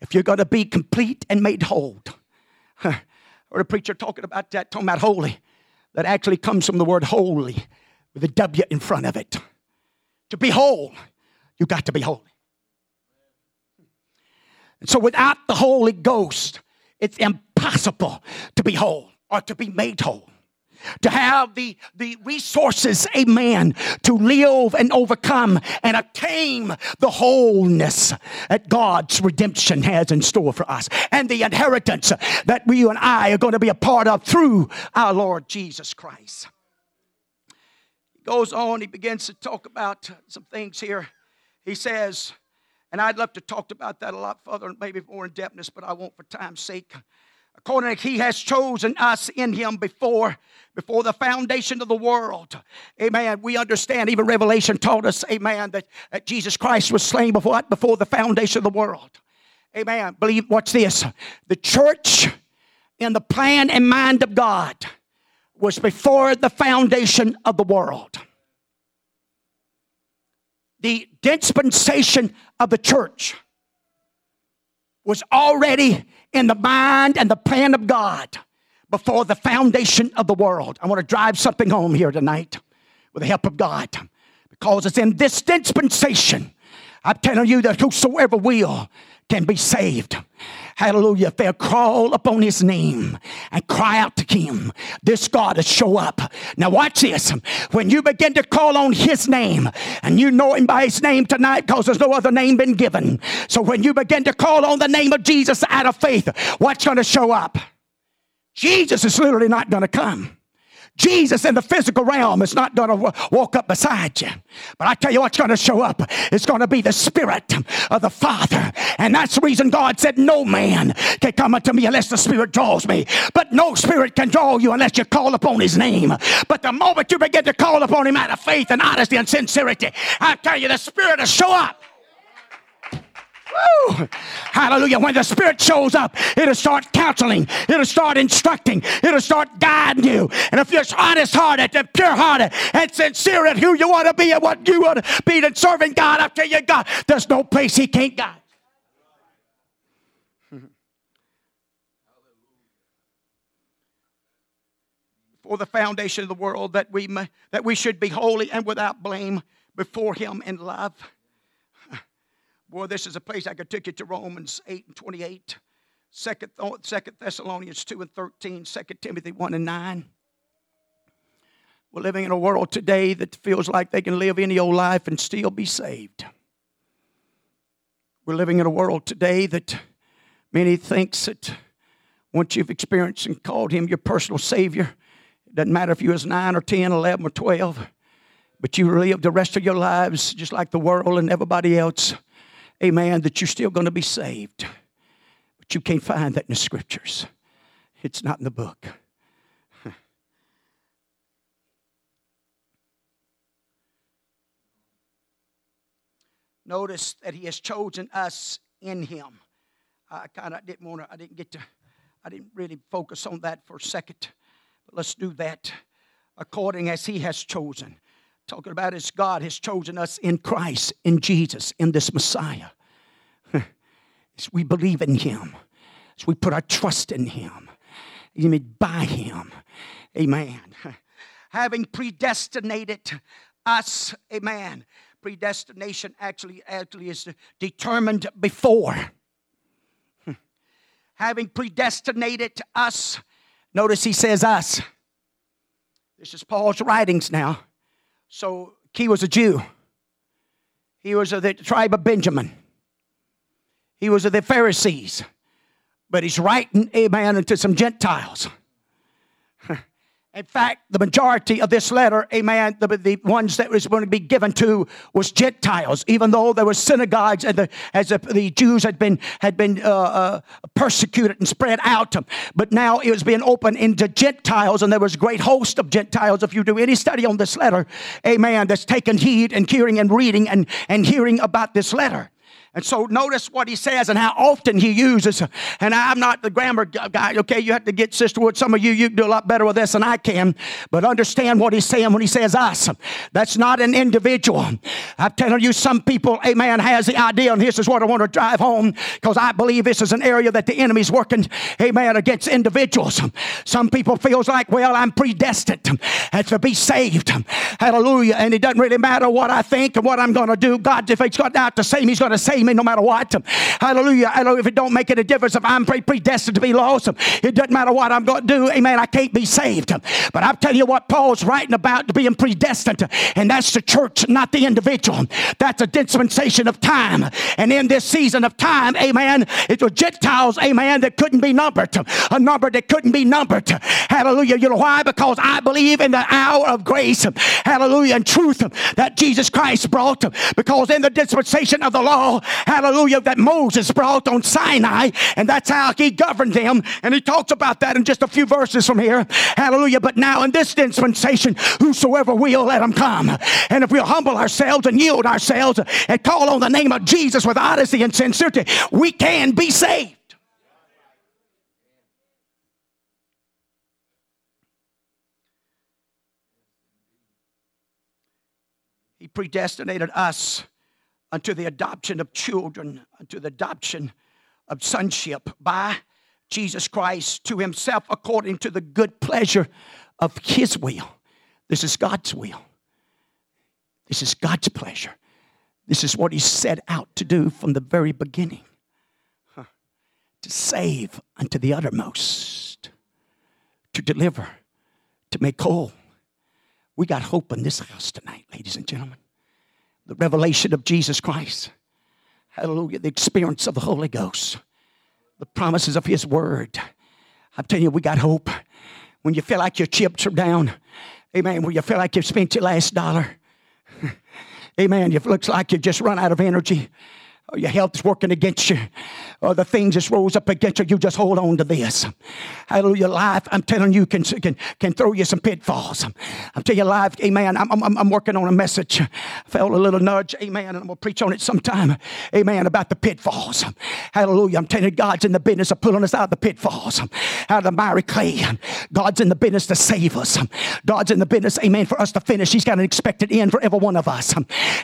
[0.02, 2.04] If you're going to be complete and made whole,
[2.84, 5.40] or a preacher talking about that, talking about holy,
[5.94, 7.66] that actually comes from the word holy
[8.14, 9.38] with a W in front of it.
[10.32, 10.94] To be whole,
[11.58, 12.22] you got to be holy.
[14.86, 16.62] So without the Holy Ghost,
[17.00, 18.24] it's impossible
[18.56, 20.30] to be whole or to be made whole
[21.02, 28.14] to have the, the resources, amen, to live and overcome and attain the wholeness
[28.50, 32.12] that God's redemption has in store for us and the inheritance
[32.46, 35.94] that we and I are going to be a part of through our Lord Jesus
[35.94, 36.48] Christ.
[38.14, 41.08] He goes on, he begins to talk about some things here.
[41.66, 42.34] He says,
[42.94, 45.70] and I'd love to talk about that a lot further, and maybe more in depthness,
[45.74, 46.94] but I won't for time's sake.
[47.58, 50.38] According to he has chosen us in him before
[50.76, 52.60] before the foundation of the world.
[53.02, 53.42] Amen.
[53.42, 57.96] We understand even revelation taught us amen that, that jesus christ was slain before before
[57.96, 59.10] the foundation of the world.
[59.76, 60.16] Amen.
[60.20, 61.06] Believe watch this.
[61.48, 62.28] The church
[63.00, 64.76] in the plan and mind of god
[65.56, 68.20] was before the foundation of the world.
[70.84, 73.36] The dispensation of the church
[75.06, 78.38] was already in the mind and the plan of God
[78.90, 80.78] before the foundation of the world.
[80.82, 82.58] I want to drive something home here tonight
[83.14, 83.90] with the help of God
[84.50, 86.54] because it's in this dispensation.
[87.04, 88.90] I'm telling you that whosoever will
[89.30, 90.18] can be saved.
[90.76, 91.28] Hallelujah.
[91.28, 93.18] If they'll crawl upon his name
[93.52, 94.72] and cry out to him,
[95.04, 96.20] this God will show up.
[96.58, 97.30] Now, watch this.
[97.72, 99.70] When you begin to call on his name,
[100.02, 103.20] and you know him by his name tonight because there's no other name been given.
[103.48, 106.84] So, when you begin to call on the name of Jesus out of faith, what's
[106.84, 107.58] going to show up?
[108.56, 110.38] Jesus is literally not going to come.
[110.98, 114.30] Jesus in the physical realm is not going to walk up beside you.
[114.78, 116.02] But I tell you what's going to show up.
[116.32, 117.52] It's going to be the Spirit
[117.90, 118.72] of the Father.
[119.00, 122.52] And that's the reason God said, No man can come unto me unless the Spirit
[122.52, 123.06] draws me.
[123.34, 126.14] But no Spirit can draw you unless you call upon His name.
[126.48, 129.28] But the moment you begin to call upon Him out of faith and honesty and
[129.28, 131.83] sincerity, I tell you, the Spirit will show up.
[133.54, 134.08] Woo!
[134.52, 135.00] Hallelujah.
[135.00, 140.30] When the Spirit shows up, it'll start counseling, it'll start instructing, it'll start guiding you.
[140.52, 144.14] And if you're honest hearted and pure hearted and sincere at who you want to
[144.14, 147.44] be and what you want to be and serving God, tell you, God, there's no
[147.44, 148.42] place He can't guide.
[155.42, 158.66] For the foundation of the world, that we may, that we should be holy and
[158.66, 159.42] without blame
[159.76, 160.94] before Him in love.
[162.74, 165.60] Boy, this is a place I could take you to Romans 8 and 28,
[166.12, 166.34] 2
[167.20, 170.06] Thessalonians 2 and 13, 2 Timothy 1 and 9.
[171.92, 175.08] We're living in a world today that feels like they can live any old life
[175.08, 176.26] and still be saved.
[178.26, 179.78] We're living in a world today that
[180.52, 181.54] many thinks that
[182.34, 184.96] once you've experienced and called him your personal savior,
[185.46, 187.88] it doesn't matter if you was 9 or 10, 11 or 12,
[188.60, 192.16] but you live the rest of your lives just like the world and everybody else
[192.84, 194.66] amen, that you're still going to be saved.
[195.58, 197.26] But you can't find that in the scriptures,
[198.02, 198.86] it's not in the book.
[206.66, 209.40] Notice that he has chosen us in him.
[210.12, 211.60] I kind of didn't want to, I didn't get to,
[212.26, 214.28] I didn't really focus on that for a second.
[214.86, 215.72] But let's do that
[216.38, 217.96] according as he has chosen
[218.48, 222.68] talking about is God has chosen us in Christ, in Jesus, in this Messiah.
[223.54, 225.56] as we believe in Him,
[226.20, 227.70] as we put our trust in Him,
[228.40, 229.52] amen, by Him,
[230.18, 230.62] amen.
[231.50, 233.22] Having predestinated
[233.66, 234.86] us, amen.
[235.22, 237.28] Predestination actually, actually is
[237.60, 239.12] determined before.
[241.16, 243.22] Having predestinated us,
[243.74, 244.82] notice he says us.
[246.20, 247.60] This is Paul's writings now
[248.34, 249.62] so he was a Jew.
[251.02, 252.52] He was of the tribe of Benjamin.
[254.00, 255.22] He was of the Pharisees.
[256.10, 258.50] But he's writing, amen, to some Gentiles.
[260.36, 264.10] In fact, the majority of this letter, amen, the, the ones that was going to
[264.10, 268.50] be given to was Gentiles, even though there were synagogues and the, as the, the
[268.50, 270.42] Jews had been, had been uh, uh,
[270.74, 272.16] persecuted and spread out.
[272.56, 275.92] But now it was being opened into Gentiles, and there was a great host of
[275.92, 276.42] Gentiles.
[276.42, 277.86] If you do any study on this letter,
[278.26, 282.32] amen, that's taken heed and hearing and reading and, and hearing about this letter.
[282.76, 285.44] And so notice what he says and how often he uses.
[285.80, 287.60] And I'm not the grammar guy, okay?
[287.60, 288.58] You have to get sisterhood.
[288.58, 290.56] Some of you, you do a lot better with this than I can.
[290.90, 292.90] But understand what he's saying when he says us.
[293.32, 294.66] That's not an individual.
[295.18, 298.22] I'm telling you, some people, amen, has the idea, and this is what I want
[298.22, 301.46] to drive home because I believe this is an area that the enemy's working,
[301.80, 303.22] amen, against individuals.
[303.66, 306.00] Some people feels like, well, I'm predestined
[306.48, 307.30] to be saved.
[307.80, 308.36] Hallelujah.
[308.36, 310.78] And it doesn't really matter what I think and what I'm going to do.
[310.80, 313.02] God, if he's got out to save me, he's going to save me no matter
[313.02, 313.34] what.
[313.80, 314.32] Hallelujah.
[314.36, 317.10] If it don't make any difference if I'm predestined to be lost,
[317.44, 318.70] it doesn't matter what I'm going to do.
[318.72, 319.00] Amen.
[319.00, 319.92] I can't be saved.
[320.34, 324.28] But I'll tell you what Paul's writing about to being predestined, and that's the church,
[324.28, 325.26] not the individual.
[325.60, 327.30] That's a dispensation of time.
[327.58, 331.96] And in this season of time, amen, it was Gentiles, amen, that couldn't be numbered,
[332.32, 333.70] a number that couldn't be numbered.
[333.70, 334.58] Hallelujah.
[334.58, 335.04] You know why?
[335.04, 337.26] Because I believe in the hour of grace,
[337.66, 338.60] hallelujah, and truth
[338.96, 340.24] that Jesus Christ brought.
[340.56, 345.70] Because in the dispensation of the law, hallelujah, that Moses brought on Sinai, and that's
[345.70, 346.84] how he governed them.
[347.02, 349.26] And he talks about that in just a few verses from here,
[349.58, 350.00] hallelujah.
[350.00, 353.30] But now in this dispensation, whosoever will, let him come.
[353.70, 357.46] And if we'll humble ourselves and yield ourselves and call on the name of Jesus
[357.46, 360.18] with honesty and sincerity, we can be saved.
[369.34, 370.64] predestinated us
[371.34, 374.14] unto the adoption of children, unto the adoption
[374.68, 375.98] of sonship by
[376.48, 379.68] Jesus Christ to himself according to the good pleasure
[380.20, 381.10] of his will.
[381.70, 382.62] This is God's will.
[384.06, 385.16] This is God's pleasure.
[385.88, 388.62] This is what he set out to do from the very beginning
[389.56, 389.64] huh.
[390.44, 392.92] to save unto the uttermost,
[393.94, 394.48] to deliver,
[395.32, 395.94] to make whole.
[396.96, 399.18] We got hope in this house tonight, ladies and gentlemen.
[400.06, 401.72] The revelation of Jesus Christ.
[402.50, 403.00] Hallelujah.
[403.00, 404.58] The experience of the Holy Ghost.
[405.40, 406.80] The promises of His Word.
[407.58, 408.50] I'm telling you, we got hope.
[409.22, 410.74] When you feel like your chips are down,
[411.36, 413.38] amen, when you feel like you've spent your last dollar,
[414.80, 416.90] amen, it looks like you've just run out of energy,
[417.50, 418.80] or your health's working against you,
[419.44, 422.06] or the things just rose up against you, you just hold on to this.
[422.68, 423.10] Hallelujah.
[423.10, 426.06] Life, I'm telling you, can, can, can throw you some pitfalls.
[426.56, 427.58] I'm telling you, life, amen.
[427.58, 429.02] I'm, I'm, I'm working on a message.
[429.02, 429.10] I
[429.46, 431.98] felt a little nudge, amen, and I'm going to preach on it sometime,
[432.34, 433.66] amen, about the pitfalls.
[434.14, 434.60] Hallelujah.
[434.60, 437.02] I'm telling you, God's in the business of pulling us out of the pitfalls,
[437.50, 438.42] out of the miry clay.
[438.94, 440.38] God's in the business to save us.
[440.86, 442.54] God's in the business, amen, for us to finish.
[442.54, 444.34] He's got an expected end for every one of us.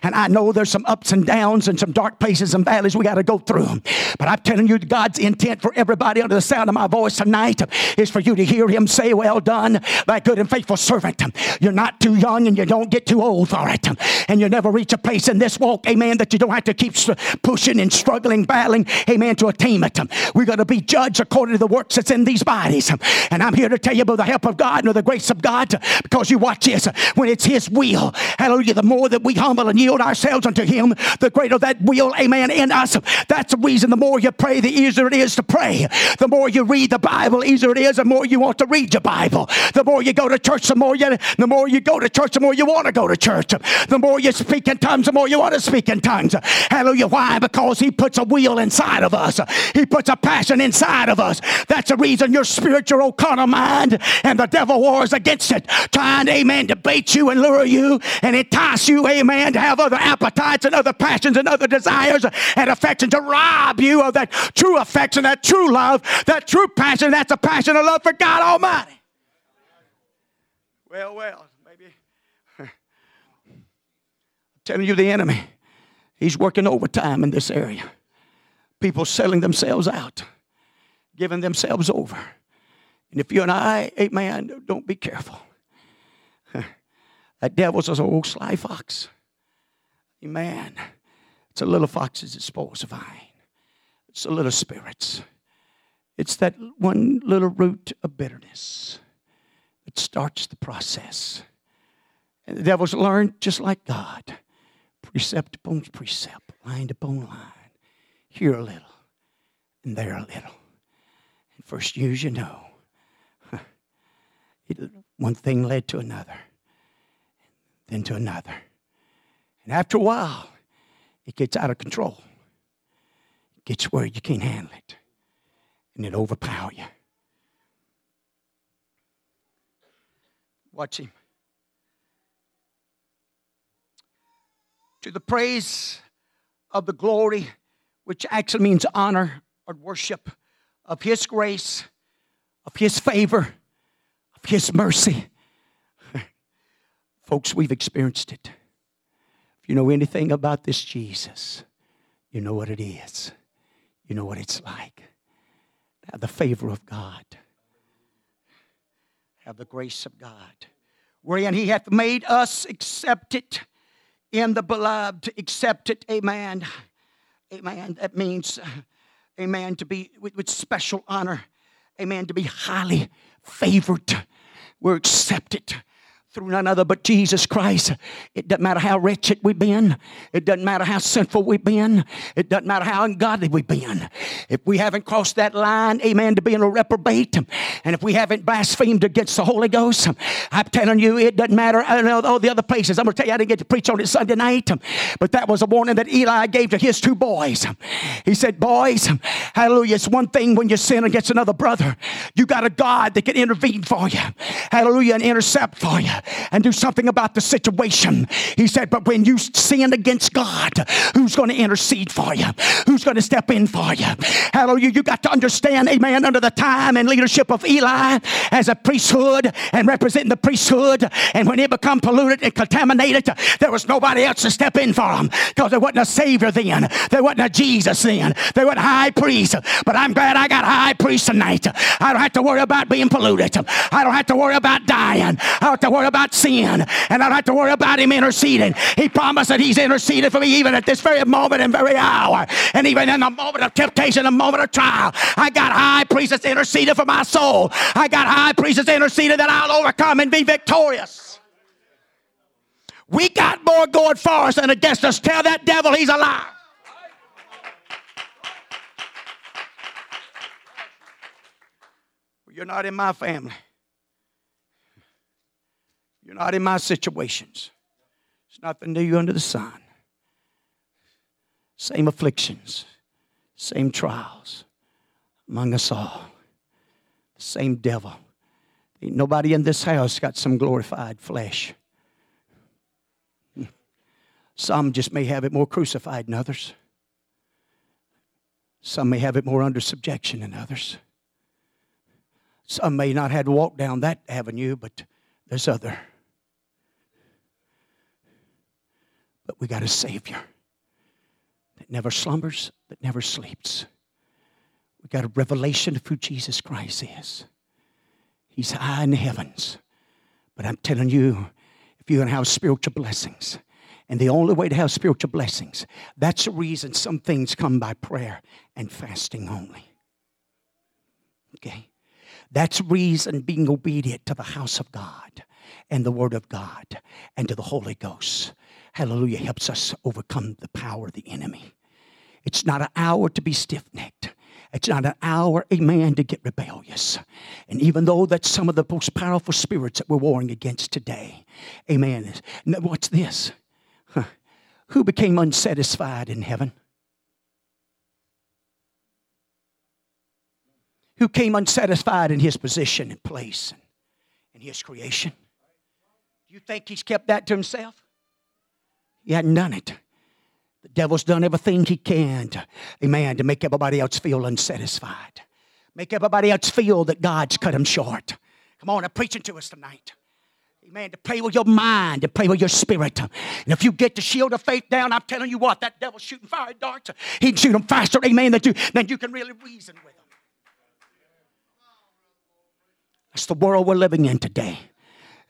[0.03, 3.05] And I know there's some ups and downs and some dark places and valleys we
[3.05, 3.81] got to go through.
[4.17, 7.61] But I'm telling you, God's intent for everybody under the sound of my voice tonight
[7.99, 11.21] is for you to hear Him say, Well done, thy good and faithful servant.
[11.61, 13.87] You're not too young and you don't get too old for it.
[14.27, 16.73] And you never reach a place in this walk, amen, that you don't have to
[16.73, 16.95] keep
[17.43, 19.99] pushing and struggling, battling, amen, to attain it.
[20.33, 22.91] We're going to be judged according to the works that's in these bodies.
[23.29, 25.43] And I'm here to tell you about the help of God and the grace of
[25.43, 26.87] God because you watch this.
[27.13, 30.95] When it's His will, hallelujah, the more that we humble and yield ourselves unto Him,
[31.19, 32.97] the greater that will, amen, in us.
[33.27, 35.85] That's the reason the more you pray, the easier it is to pray.
[36.17, 38.93] The more you read the Bible, easier it is, the more you want to read
[38.93, 39.49] your Bible.
[39.73, 42.33] The more you go to church, the more you the more you go to church,
[42.33, 43.53] the more you want to go to church.
[43.87, 46.35] The more you speak in tongues, the more you want to speak in tongues.
[46.43, 47.07] Hallelujah.
[47.07, 47.39] Why?
[47.39, 49.39] Because he puts a will inside of us.
[49.73, 51.41] He puts a passion inside of us.
[51.67, 56.67] That's the reason your spiritual carnal mind and the devil wars against it, trying, amen,
[56.67, 60.73] to bait you and lure you and entice you, amen, to have other appetites and
[60.73, 62.25] other passions and other desires
[62.55, 67.11] and affection to rob you of that true affection, that true love, that true passion.
[67.11, 68.99] That's a passion of love for God Almighty.
[70.89, 71.93] Well, well, maybe.
[72.57, 72.69] I'm
[74.65, 75.43] telling you, the enemy,
[76.15, 77.89] he's working overtime in this area.
[78.79, 80.23] People selling themselves out,
[81.15, 82.17] giving themselves over.
[83.11, 85.39] And if you and I, amen, don't be careful.
[87.41, 89.07] That devil's a old sly fox.
[90.23, 90.75] Amen.
[91.51, 93.28] It's a little foxes that spoils the vine.
[94.09, 95.21] It's the little spirits.
[96.17, 98.99] It's that one little root of bitterness
[99.85, 101.43] that starts the process.
[102.45, 104.23] And the devil's learned just like God
[105.01, 107.71] precept upon precept, line upon line,
[108.27, 108.81] here a little
[109.83, 110.55] and there a little.
[111.55, 112.59] And first years, you know,
[114.67, 114.77] it,
[115.17, 116.37] one thing led to another,
[117.87, 118.55] then to another.
[119.63, 120.49] And after a while,
[121.25, 122.21] it gets out of control.
[123.69, 124.95] It gets where you can't handle it.
[125.95, 126.85] And it overpower you.
[130.73, 131.11] Watch him.
[135.03, 136.01] To the praise
[136.71, 137.49] of the glory,
[138.05, 140.31] which actually means honor or worship,
[140.83, 141.83] of His grace,
[142.65, 143.53] of His favor,
[144.35, 145.27] of His mercy.
[147.23, 148.49] Folks, we've experienced it
[149.61, 151.63] If you know anything about this Jesus,
[152.31, 153.31] you know what it is.
[154.09, 155.03] You know what it's like.
[156.11, 157.23] Have the favor of God.
[159.45, 160.65] Have the grace of God.
[161.21, 163.59] Wherein he hath made us accepted
[164.31, 166.65] in the beloved, accepted, amen.
[167.53, 167.97] Amen.
[168.01, 168.59] That means,
[169.39, 171.43] amen, to be with, with special honor.
[172.01, 172.25] Amen.
[172.25, 173.09] To be highly
[173.43, 174.25] favored.
[174.79, 175.83] We're accepted
[176.31, 177.91] through none other but Jesus Christ.
[178.35, 179.97] It doesn't matter how wretched we've been.
[180.31, 182.05] It doesn't matter how sinful we've been.
[182.35, 184.07] It doesn't matter how ungodly we've been.
[184.47, 188.45] If we haven't crossed that line, amen, to being a reprobate, and if we haven't
[188.45, 190.07] blasphemed against the Holy Ghost,
[190.51, 191.81] I'm telling you, it doesn't matter.
[191.81, 192.99] I know all the other places.
[192.99, 194.69] I'm going to tell you, I didn't get to preach on it Sunday night,
[195.19, 197.65] but that was a warning that Eli gave to his two boys.
[198.23, 199.09] He said, Boys,
[199.55, 201.97] hallelujah, it's one thing when you sin against another brother.
[202.35, 204.19] You got a God that can intervene for you.
[204.71, 206.18] Hallelujah, and intercept for you.
[206.51, 208.27] And do something about the situation.
[208.57, 210.71] He said, But when you sin against God,
[211.13, 212.45] who's going to intercede for you?
[212.85, 214.07] Who's going to step in for you?
[214.53, 214.89] Hallelujah.
[214.89, 218.19] You got to understand, amen, under the time and leadership of Eli
[218.51, 223.71] as a priesthood and representing the priesthood, and when it become polluted and contaminated, there
[223.71, 226.89] was nobody else to step in for them because there wasn't a Savior then.
[227.09, 228.33] There wasn't a Jesus then.
[228.55, 229.55] There wasn't high priest.
[229.85, 231.67] But I'm glad I got high priest tonight.
[232.01, 233.55] I don't have to worry about being polluted.
[233.57, 235.37] I don't have to worry about dying.
[235.39, 236.85] I don't have to worry about sin.
[237.09, 238.73] And I don't have to worry about him interceding.
[238.97, 242.45] He promised that he's interceded for me even at this very moment and very hour.
[242.73, 246.31] And even in the moment of temptation, the moment of trial, I got high priest
[246.31, 247.69] that's interceded for my soul.
[247.95, 251.39] I got high priest that's interceded that I'll overcome and be victorious.
[253.07, 255.19] We got more going for us than against us.
[255.19, 256.43] Tell that devil he's alive.
[262.51, 263.53] You're not in my family.
[266.29, 267.71] You're not in my situations.
[268.47, 269.73] It's nothing new under the sun.
[271.75, 272.85] Same afflictions,
[273.55, 274.63] same trials
[275.49, 276.21] among us all.
[277.39, 278.13] Same devil.
[279.01, 281.73] Ain't nobody in this house got some glorified flesh.
[284.55, 286.73] Some just may have it more crucified than others.
[288.81, 290.97] Some may have it more under subjection than others.
[292.67, 295.05] Some may not have to walk down that avenue, but
[295.47, 295.97] there's other.
[299.49, 300.39] But we got a Savior
[301.79, 303.87] that never slumbers, that never sleeps.
[305.01, 307.45] We got a revelation of who Jesus Christ is.
[308.47, 309.79] He's high in the heavens.
[310.55, 311.47] But I'm telling you,
[311.99, 313.57] if you're going to have spiritual blessings,
[314.07, 317.95] and the only way to have spiritual blessings, that's the reason some things come by
[317.95, 318.43] prayer
[318.75, 319.91] and fasting only.
[321.55, 321.89] Okay?
[322.51, 325.43] That's reason being obedient to the house of God
[325.89, 327.01] and the Word of God
[327.35, 328.53] and to the Holy Ghost
[328.99, 331.73] hallelujah, helps us overcome the power of the enemy.
[332.43, 334.33] It's not an hour to be stiff necked.
[334.73, 337.17] It's not an hour, amen, to get rebellious.
[337.69, 341.45] And even though that's some of the most powerful spirits that we're warring against today,
[341.89, 342.33] amen.
[342.65, 343.53] What's this?
[344.09, 344.25] Huh.
[344.89, 346.73] Who became unsatisfied in heaven?
[351.19, 353.73] Who came unsatisfied in his position and place
[354.53, 355.31] and his creation?
[356.49, 358.03] Do you think he's kept that to himself?
[359.29, 359.93] He hadn't done it.
[360.81, 362.65] The devil's done everything he can to,
[363.03, 365.41] amen, to make everybody else feel unsatisfied.
[365.93, 368.35] Make everybody else feel that God's cut him short.
[368.79, 370.13] Come on, I'm preaching to us tonight.
[370.83, 371.11] Amen.
[371.11, 373.19] To play with your mind, to play with your spirit.
[373.19, 373.29] And
[373.67, 376.47] if you get the shield of faith down, I'm telling you what, that devil's shooting
[376.47, 377.11] fire darts.
[377.39, 380.25] He can shoot them faster, amen, than you, than you can really reason with them.
[383.31, 384.79] That's the world we're living in today.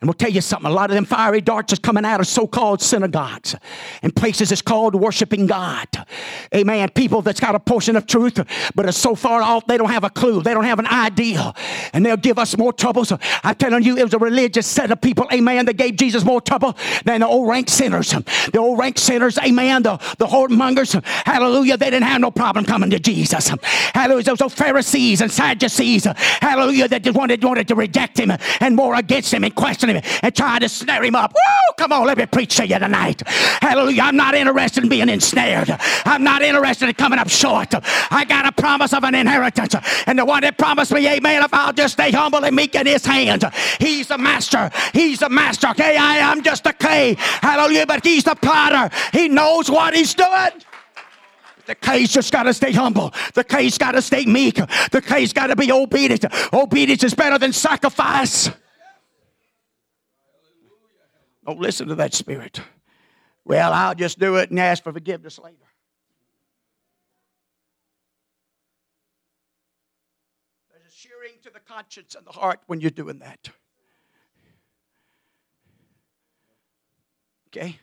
[0.01, 2.27] And we'll tell you something, a lot of them fiery darts is coming out of
[2.27, 3.53] so-called synagogues
[4.01, 5.87] and places that's called worshiping God.
[6.55, 6.87] Amen.
[6.91, 8.39] People that's got a portion of truth,
[8.75, 10.41] but are so far off they don't have a clue.
[10.41, 11.53] They don't have an idea.
[11.91, 13.03] And they'll give us more trouble.
[13.03, 16.23] So I'm telling you, it was a religious set of people, amen, that gave Jesus
[16.23, 18.11] more trouble than the old rank sinners.
[18.11, 22.89] The old rank sinners, amen, the, the whoremongers, hallelujah, they didn't have no problem coming
[22.91, 23.49] to Jesus.
[23.93, 24.23] Hallelujah.
[24.23, 28.31] Those old Pharisees and Sadducees, hallelujah, that just wanted, wanted to reject him
[28.61, 31.33] and war against him and question him and trying to snare him up.
[31.33, 31.73] Woo!
[31.77, 33.21] Come on, let me preach to you tonight.
[33.27, 34.03] Hallelujah.
[34.03, 35.69] I'm not interested in being ensnared.
[36.05, 37.73] I'm not interested in coming up short.
[38.11, 39.75] I got a promise of an inheritance.
[40.05, 42.85] And the one that promised me, amen, if I'll just stay humble and meek in
[42.85, 43.45] his hands.
[43.79, 44.69] He's the master.
[44.93, 45.69] He's the master.
[45.69, 47.15] Okay, I am just a clay.
[47.17, 47.85] Hallelujah.
[47.85, 48.93] But he's the potter.
[49.13, 50.51] He knows what he's doing.
[51.65, 53.13] The case just got to stay humble.
[53.35, 54.55] The case got to stay meek.
[54.91, 56.25] The case got to be obedient.
[56.51, 58.49] Obedience is better than sacrifice.
[61.49, 62.61] Don't listen to that spirit.
[63.43, 65.57] Well, I'll just do it and ask for forgiveness later.
[70.69, 73.49] There's a shearing to the conscience and the heart when you're doing that.
[77.47, 77.79] Okay?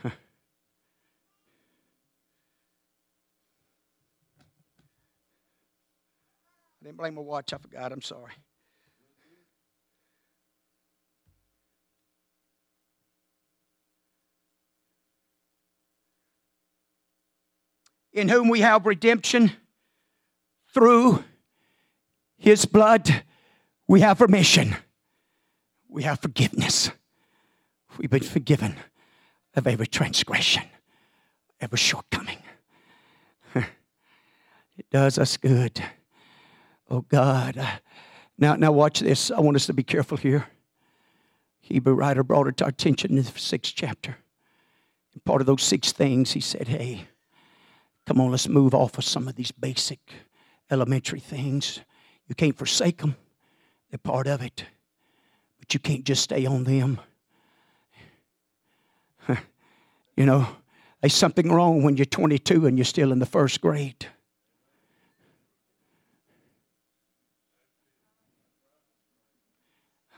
[0.04, 0.10] I
[6.82, 7.52] didn't blame my watch.
[7.52, 7.92] I forgot.
[7.92, 8.32] I'm sorry.
[18.16, 19.52] In whom we have redemption
[20.72, 21.22] through
[22.38, 23.22] his blood,
[23.86, 24.74] we have remission.
[25.88, 26.90] We have forgiveness.
[27.98, 28.76] We've been forgiven
[29.54, 30.64] of every transgression,
[31.60, 32.38] every shortcoming.
[34.78, 35.82] It does us good.
[36.90, 37.56] Oh God.
[37.56, 37.78] Uh,
[38.36, 39.30] now, now watch this.
[39.30, 40.48] I want us to be careful here.
[41.60, 44.18] Hebrew writer brought it to our attention in the sixth chapter.
[45.24, 47.06] Part of those six things, he said, Hey,
[48.06, 49.98] come on, let's move off of some of these basic
[50.70, 51.80] elementary things.
[52.28, 53.16] You can't forsake them,
[53.90, 54.64] they're part of it.
[55.58, 57.00] But you can't just stay on them.
[60.16, 60.48] You know,
[61.02, 64.06] there's something wrong when you're 22 and you're still in the first grade.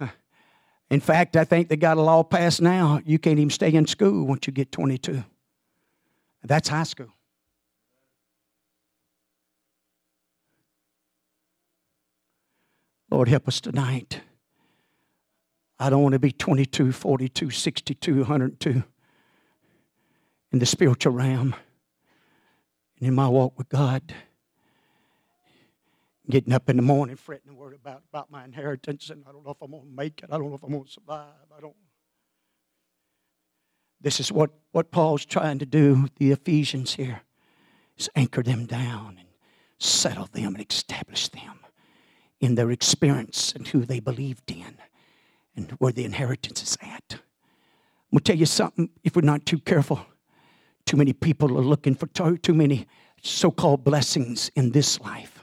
[0.89, 3.01] In fact, I think they got a law passed now.
[3.05, 5.25] You can't even stay in school once you get 22.
[6.45, 7.18] That's high school.
[13.11, 14.21] Lord, help us tonight.
[15.79, 18.83] I don't want to be 22, 42, 62, 102
[20.53, 21.55] in the spiritual realm
[22.99, 24.15] and in my walk with God.
[26.29, 29.47] Getting up in the morning, fretting and worried about, about my inheritance, and I don't
[29.47, 30.29] know if I'm going to make it.
[30.31, 31.33] I don't know if I'm going to survive.
[31.57, 31.75] I don't.
[33.99, 37.23] This is what, what Paul's trying to do with the Ephesians here
[37.97, 39.29] is anchor them down and
[39.79, 41.61] settle them and establish them
[42.41, 44.77] in their experience and who they believed in
[45.57, 47.03] and where the inheritance is at.
[47.11, 47.19] I'm
[48.13, 50.01] going to tell you something, if we're not too careful,
[50.87, 52.87] too many people are looking for too many
[53.23, 55.41] so called blessings in this life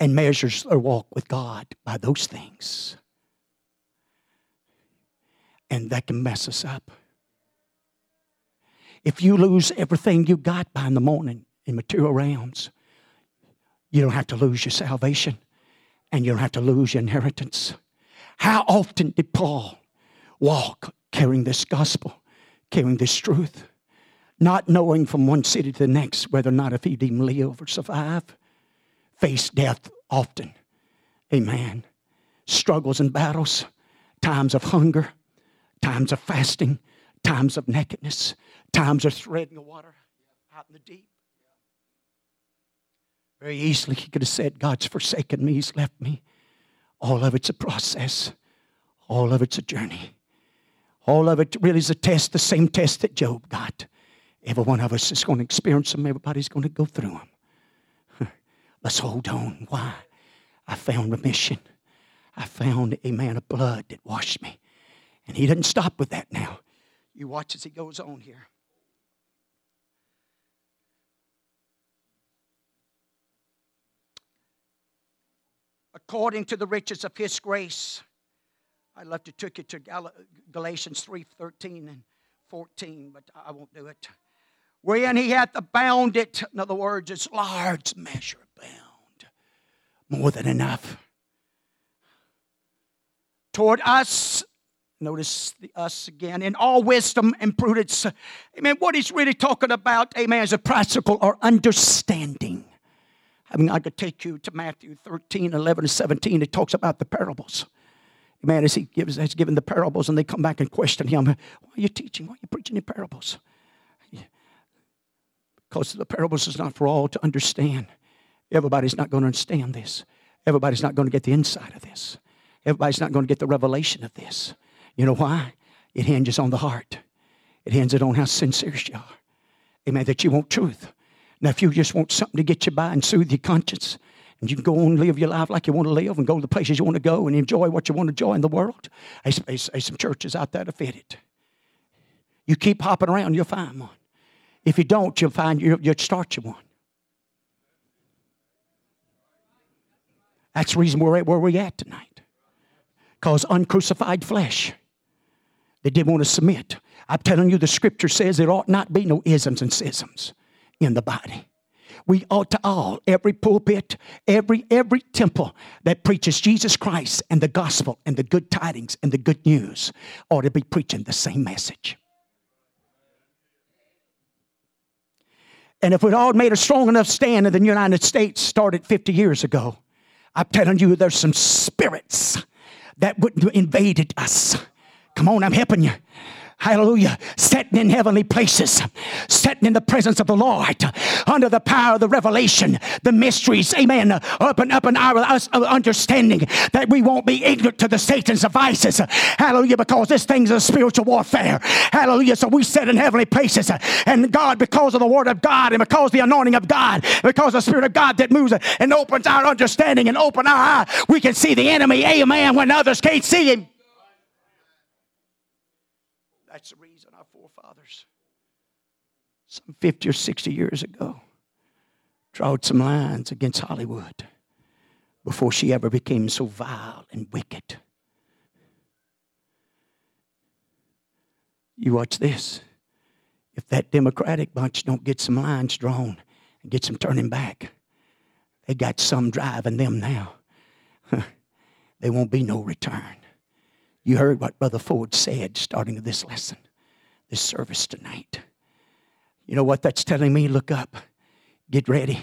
[0.00, 2.96] and measures their walk with God by those things.
[5.70, 6.90] And that can mess us up.
[9.04, 12.70] If you lose everything you got by in the morning in material realms,
[13.90, 15.38] you don't have to lose your salvation
[16.12, 17.74] and you don't have to lose your inheritance.
[18.38, 19.78] How often did Paul
[20.40, 22.22] walk carrying this gospel,
[22.70, 23.64] carrying this truth,
[24.40, 27.60] not knowing from one city to the next whether or not if he'd even live
[27.60, 28.36] or survive?
[29.16, 30.54] Face death often.
[31.32, 31.84] Amen.
[32.46, 33.66] Struggles and battles,
[34.22, 35.10] times of hunger,
[35.82, 36.78] times of fasting,
[37.22, 38.34] times of nakedness,
[38.72, 39.94] times of threading the water
[40.56, 41.06] out in the deep.
[43.40, 46.22] Very easily, he could have said, God's forsaken me, He's left me.
[47.00, 48.32] All of it's a process,
[49.06, 50.14] all of it's a journey.
[51.06, 53.86] All of it really is a test, the same test that Job got.
[54.44, 57.20] Every one of us is going to experience them, everybody's going to go through
[58.18, 58.28] them.
[58.82, 59.66] Let's hold on.
[59.70, 59.94] Why?
[60.66, 61.58] I found remission.
[62.36, 64.58] I found a man of blood that washed me.
[65.26, 66.60] And he doesn't stop with that now.
[67.14, 68.48] You watch as he goes on here.
[76.08, 78.02] According to the riches of his grace.
[78.96, 80.10] I'd love to take you to
[80.50, 82.02] Galatians 3 13 and
[82.48, 84.08] 14, but I won't do it.
[84.80, 89.28] Wherein he hath abounded, in other words, it's large measure abound,
[90.08, 90.96] more than enough.
[93.52, 94.42] Toward us,
[95.00, 98.06] notice the us again, in all wisdom and prudence.
[98.56, 98.76] Amen.
[98.78, 102.64] What he's really talking about, amen, is a practical or understanding.
[103.50, 106.42] I mean, I could take you to Matthew 13, 11, and 17.
[106.42, 107.66] It talks about the parables.
[108.42, 111.24] Man, as he gives, has given the parables, and they come back and question him,
[111.24, 112.26] why are you teaching?
[112.26, 113.38] Why are you preaching in parables?
[115.68, 117.86] Because the parables is not for all to understand.
[118.50, 120.04] Everybody's not going to understand this.
[120.46, 122.18] Everybody's not going to get the insight of this.
[122.64, 124.54] Everybody's not going to get the revelation of this.
[124.96, 125.54] You know why?
[125.94, 126.98] It hinges on the heart.
[127.64, 129.14] It hinges on how sincere you are.
[129.88, 130.04] Amen.
[130.04, 130.92] That you want truth.
[131.40, 133.98] Now, if you just want something to get you by and soothe your conscience,
[134.40, 136.26] and you can go on and live your life like you want to live and
[136.26, 138.34] go to the places you want to go and enjoy what you want to enjoy
[138.34, 138.88] in the world,
[139.24, 141.16] there's, there's some churches out there to fit it.
[142.46, 143.90] You keep hopping around, you'll find one.
[144.64, 146.56] If you don't, you'll find you, you'll start you one.
[150.54, 152.22] That's the reason we're at where we're at tonight.
[153.20, 154.72] Because uncrucified flesh,
[155.82, 156.76] they didn't want to submit.
[157.08, 160.32] I'm telling you, the scripture says there ought not be no isms and schisms
[160.80, 161.46] in the body.
[162.06, 165.54] We ought to all, every pulpit, every every temple
[165.84, 169.92] that preaches Jesus Christ and the gospel and the good tidings and the good news
[170.30, 171.98] ought to be preaching the same message.
[175.82, 179.12] And if we'd all made a strong enough stand in the United States started 50
[179.12, 179.78] years ago,
[180.34, 182.44] I'm telling you, there's some spirits
[182.98, 184.56] that would have invaded us.
[185.14, 185.92] Come on, I'm helping you
[186.58, 188.82] hallelujah, sitting in heavenly places,
[189.28, 190.84] sitting in the presence of the Lord,
[191.26, 195.62] under the power of the revelation, the mysteries, amen, open up in our us uh,
[195.62, 196.40] understanding
[196.72, 198.98] that we won't be ignorant to the Satan's devices,
[199.38, 201.60] hallelujah, because this thing's a spiritual warfare,
[201.92, 202.34] hallelujah.
[202.34, 203.70] So we sit in heavenly places,
[204.06, 207.52] and God, because of the word of God, and because the anointing of God, because
[207.52, 211.20] the Spirit of God that moves and opens our understanding and open our eye, we
[211.20, 213.68] can see the enemy, amen, when others can't see him.
[216.58, 218.04] That's the reason our forefathers,
[219.46, 221.20] some 50 or 60 years ago,
[222.32, 224.26] drawed some lines against Hollywood
[225.24, 227.76] before she ever became so vile and wicked.
[231.76, 232.60] You watch this.
[233.54, 236.20] If that Democratic bunch don't get some lines drawn
[236.64, 237.70] and get some turning back,
[238.66, 240.32] they got some driving them now.
[242.00, 243.18] there won't be no return.
[244.08, 246.56] You heard what Brother Ford said starting this lesson,
[247.28, 248.40] this service tonight.
[249.44, 250.48] You know what that's telling me?
[250.48, 250.96] Look up,
[251.70, 252.18] get ready,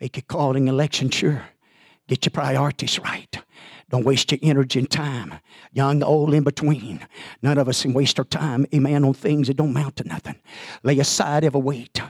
[0.00, 1.44] make your calling election sure,
[2.08, 3.38] get your priorities right.
[3.90, 5.34] Don't waste your energy and time.
[5.72, 7.06] Young, old, in between.
[7.42, 10.34] None of us can waste our time, amen, on things that don't amount to nothing.
[10.82, 12.00] Lay aside every weight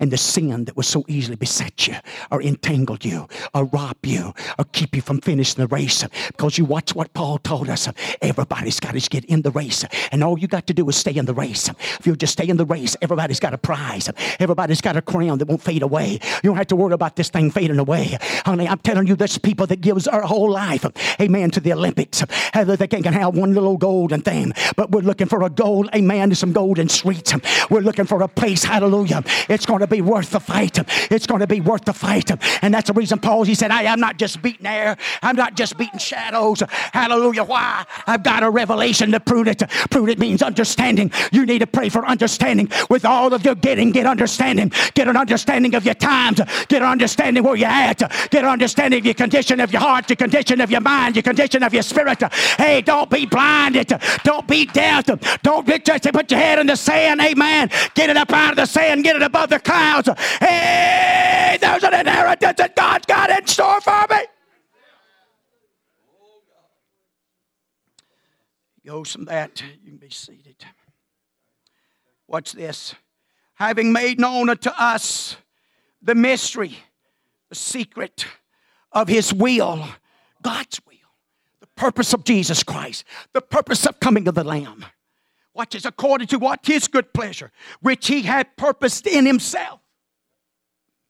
[0.00, 1.94] and the sin that will so easily beset you,
[2.30, 6.04] or entangle you, or rob you, or keep you from finishing the race.
[6.28, 7.88] Because you watch what Paul told us.
[8.20, 9.84] Everybody's got to get in the race.
[10.10, 11.68] And all you got to do is stay in the race.
[11.68, 14.10] If you just stay in the race, everybody's got a prize.
[14.38, 16.12] Everybody's got a crown that won't fade away.
[16.12, 18.18] You don't have to worry about this thing fading away.
[18.44, 20.84] Honey, I'm telling you, there's people that gives their whole life
[21.20, 22.24] amen, to the Olympics.
[22.54, 26.36] They can't have one little golden thing, but we're looking for a gold, amen, to
[26.36, 27.32] some golden streets.
[27.70, 29.22] We're looking for a place, hallelujah.
[29.48, 30.78] It's going to be worth the fight.
[31.10, 32.30] It's going to be worth the fight.
[32.62, 34.96] And that's the reason Paul, he said, I am not just beating air.
[35.22, 36.62] I'm not just beating shadows.
[36.92, 37.44] Hallelujah.
[37.44, 37.84] Why?
[38.06, 39.62] I've got a revelation to prove it.
[39.90, 41.10] Prove it means understanding.
[41.32, 42.70] You need to pray for understanding.
[42.90, 44.72] With all of your getting, get understanding.
[44.94, 46.40] Get an understanding of your times.
[46.68, 47.98] Get an understanding where you're at.
[48.30, 51.16] Get an understanding of your condition of your heart, your condition of your mind mind,
[51.16, 52.22] your condition of your spirit.
[52.58, 53.92] Hey, don't be blinded.
[54.24, 55.06] Don't be deaf.
[55.42, 57.20] Don't be just put your head in the sand.
[57.20, 57.70] Amen.
[57.94, 59.04] Get it up out of the sand.
[59.04, 60.08] Get it above the clouds.
[60.40, 64.16] Hey, there's an inheritance that God's got in store for me.
[68.84, 69.62] Goes from that.
[69.84, 70.64] You can be seated.
[72.26, 72.94] Watch this.
[73.54, 75.36] Having made known unto us
[76.00, 76.78] the mystery,
[77.48, 78.26] the secret
[78.90, 79.86] of his will,
[80.42, 80.92] God's will
[81.60, 84.84] the purpose of Jesus Christ, the purpose of coming of the Lamb.
[85.54, 89.80] Watch this, according to what his good pleasure, which he had purposed in himself.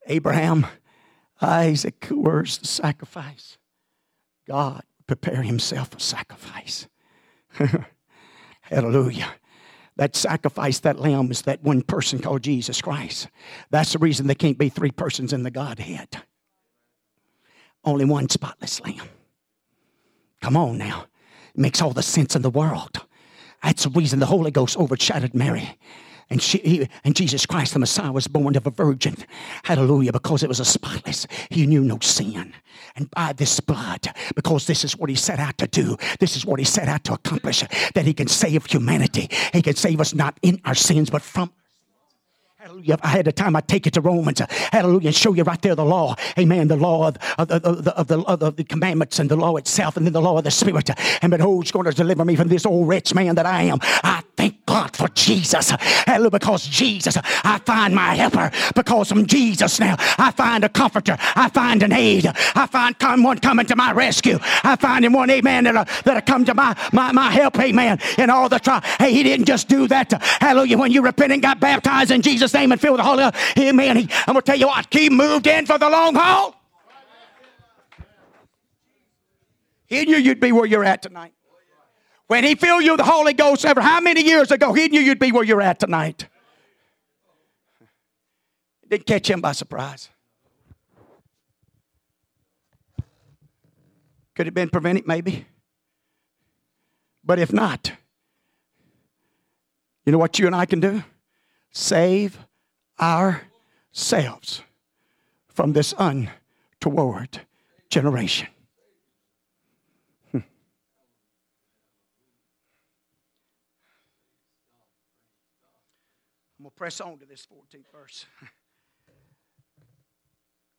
[0.06, 0.66] Abraham,
[1.40, 3.58] Isaac, where's the sacrifice?
[4.48, 6.88] God prepare himself a sacrifice.
[8.62, 9.32] Hallelujah.
[9.96, 13.28] That sacrifice, that lamb, is that one person called Jesus Christ.
[13.70, 16.08] That's the reason there can't be three persons in the Godhead.
[17.84, 19.08] Only one spotless lamb.
[20.40, 21.06] Come on now.
[21.54, 23.06] It makes all the sense in the world.
[23.62, 25.78] That's the reason the Holy Ghost overshadowed Mary.
[26.30, 29.16] And, she, he, and Jesus Christ, the Messiah, was born of a virgin.
[29.64, 30.12] Hallelujah.
[30.12, 31.26] Because it was a spotless.
[31.50, 32.54] He knew no sin.
[32.96, 36.46] And by this blood, because this is what he set out to do, this is
[36.46, 39.28] what he set out to accomplish, that he can save humanity.
[39.52, 41.52] He can save us not in our sins, but from
[42.62, 42.94] Hallelujah.
[42.94, 44.40] If I had the time, I'd take it to Romans.
[44.70, 45.08] Hallelujah.
[45.08, 46.14] And show you right there the law.
[46.38, 46.68] Amen.
[46.68, 50.06] The law of, of, of, of, the, of the commandments and the law itself and
[50.06, 50.88] then the law of the Spirit.
[51.22, 53.78] And behold, he's going to deliver me from this old rich man that I am.
[53.82, 54.22] I
[54.92, 55.70] For Jesus.
[55.70, 56.30] Hallelujah.
[56.30, 58.50] Because Jesus, I find my helper.
[58.74, 61.16] Because I'm Jesus now, I find a comforter.
[61.20, 62.26] I find an aid.
[62.26, 64.38] I find one coming to my rescue.
[64.42, 68.30] I find him one, amen, that'll, that'll come to my, my, my help, amen, in
[68.30, 68.80] all the trial.
[68.98, 70.12] Hey, he didn't just do that.
[70.40, 70.78] Hallelujah.
[70.78, 73.22] When you repent and got baptized in Jesus' Jesus' name and filled with the Holy
[73.22, 73.58] Ghost.
[73.58, 73.96] Amen.
[73.96, 76.56] He, I'm going to tell you what, he moved in for the long haul.
[79.86, 81.34] He knew you'd be where you're at tonight.
[82.32, 85.00] When he filled you with the Holy Ghost ever, how many years ago, he knew
[85.00, 86.28] you'd be where you're at tonight.
[88.82, 90.08] It didn't catch him by surprise.
[94.34, 95.06] Could it have been prevented?
[95.06, 95.44] Maybe.
[97.22, 97.92] But if not,
[100.06, 101.04] you know what you and I can do?
[101.72, 102.38] save
[103.00, 104.62] ourselves
[105.48, 107.40] from this untoward
[107.90, 108.48] generation.
[110.30, 110.38] Hmm.
[116.58, 118.26] I'm going to press on to this 14th verse.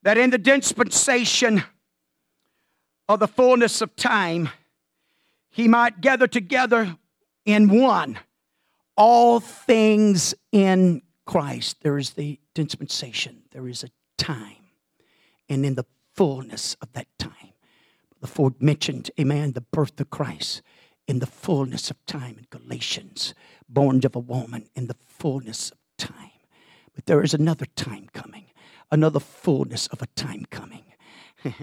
[0.04, 1.64] that in the dispensation
[3.08, 4.50] of the fullness of time,
[5.50, 6.98] he might gather together
[7.46, 8.20] in one
[8.98, 11.78] all things in Christ.
[11.84, 14.58] There is the dispensation, there is a time.
[15.48, 15.86] And in the
[16.16, 17.54] fullness of that time,
[18.20, 20.64] the Ford mentioned, amen, the birth of Christ
[21.08, 23.34] in the fullness of time in Galatians,
[23.70, 25.78] born of a woman in the fullness of.
[26.96, 28.46] But there is another time coming,
[28.92, 30.84] another fullness of a time coming.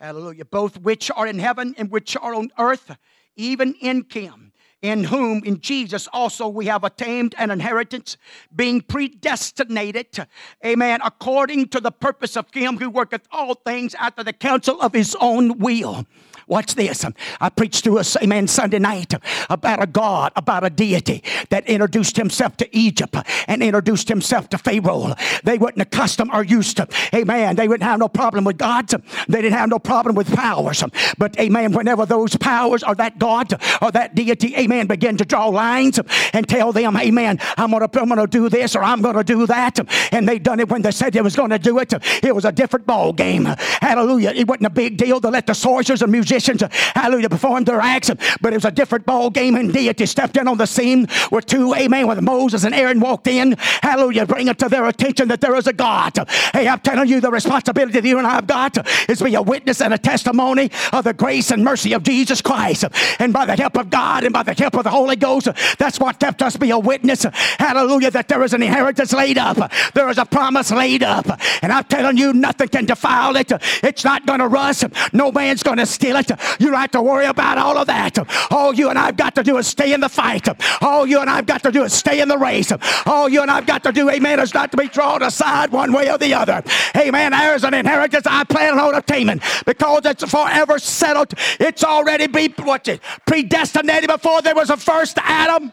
[0.00, 0.44] Hallelujah.
[0.44, 2.96] Both which are in heaven and which are on earth,
[3.36, 4.52] even in Him
[4.84, 8.18] in whom, in Jesus, also we have attained an inheritance,
[8.54, 10.26] being predestinated,
[10.62, 14.92] amen, according to the purpose of Him who worketh all things after the counsel of
[14.92, 16.06] His own will
[16.46, 17.04] Watch this.
[17.40, 19.14] I preached to us, amen, Sunday night
[19.48, 23.16] about a God, about a deity that introduced himself to Egypt
[23.48, 25.14] and introduced himself to Pharaoh.
[25.42, 28.94] They weren't accustomed or used to, amen, they wouldn't have no problem with gods.
[29.28, 30.84] They didn't have no problem with powers.
[31.16, 35.48] But, amen, whenever those powers or that God or that deity, amen, begin to draw
[35.48, 35.98] lines
[36.32, 39.78] and tell them, amen, I'm to I'm gonna do this or I'm to do that.
[40.12, 41.94] And they done it when they said they was to do it.
[42.22, 43.44] It was a different ball game.
[43.44, 44.30] Hallelujah.
[44.30, 46.62] It wasn't a big deal to let the sorcerers and musicians musicians,
[46.94, 48.10] hallelujah, performed their acts,
[48.40, 51.40] but it was a different ball game and deity stepped in on the scene where
[51.40, 55.40] two, amen, with Moses and Aaron walked in, hallelujah, bring it to their attention that
[55.40, 56.12] there is a God.
[56.52, 58.76] Hey, I'm telling you, the responsibility that you and I have got
[59.08, 62.84] is be a witness and a testimony of the grace and mercy of Jesus Christ.
[63.18, 66.00] And by the help of God and by the help of the Holy Ghost, that's
[66.00, 67.24] what kept us be a witness.
[67.58, 69.70] Hallelujah, that there is an inheritance laid up.
[69.94, 71.26] There is a promise laid up.
[71.62, 73.52] And I'm telling you, nothing can defile it.
[73.84, 74.84] It's not going to rust.
[75.12, 76.38] No man's going to steal it it.
[76.58, 78.18] You don't have to worry about all of that.
[78.50, 80.48] All you and I've got to do is stay in the fight.
[80.82, 82.72] All you and I've got to do is stay in the race.
[83.06, 85.92] All you and I've got to do, amen, is not to be drawn aside one
[85.92, 86.62] way or the other.
[86.96, 87.32] Amen.
[87.32, 91.34] There's an inheritance I plan on obtaining because it's forever settled.
[91.60, 95.72] It's already be what's it predestinated before there was a first Adam.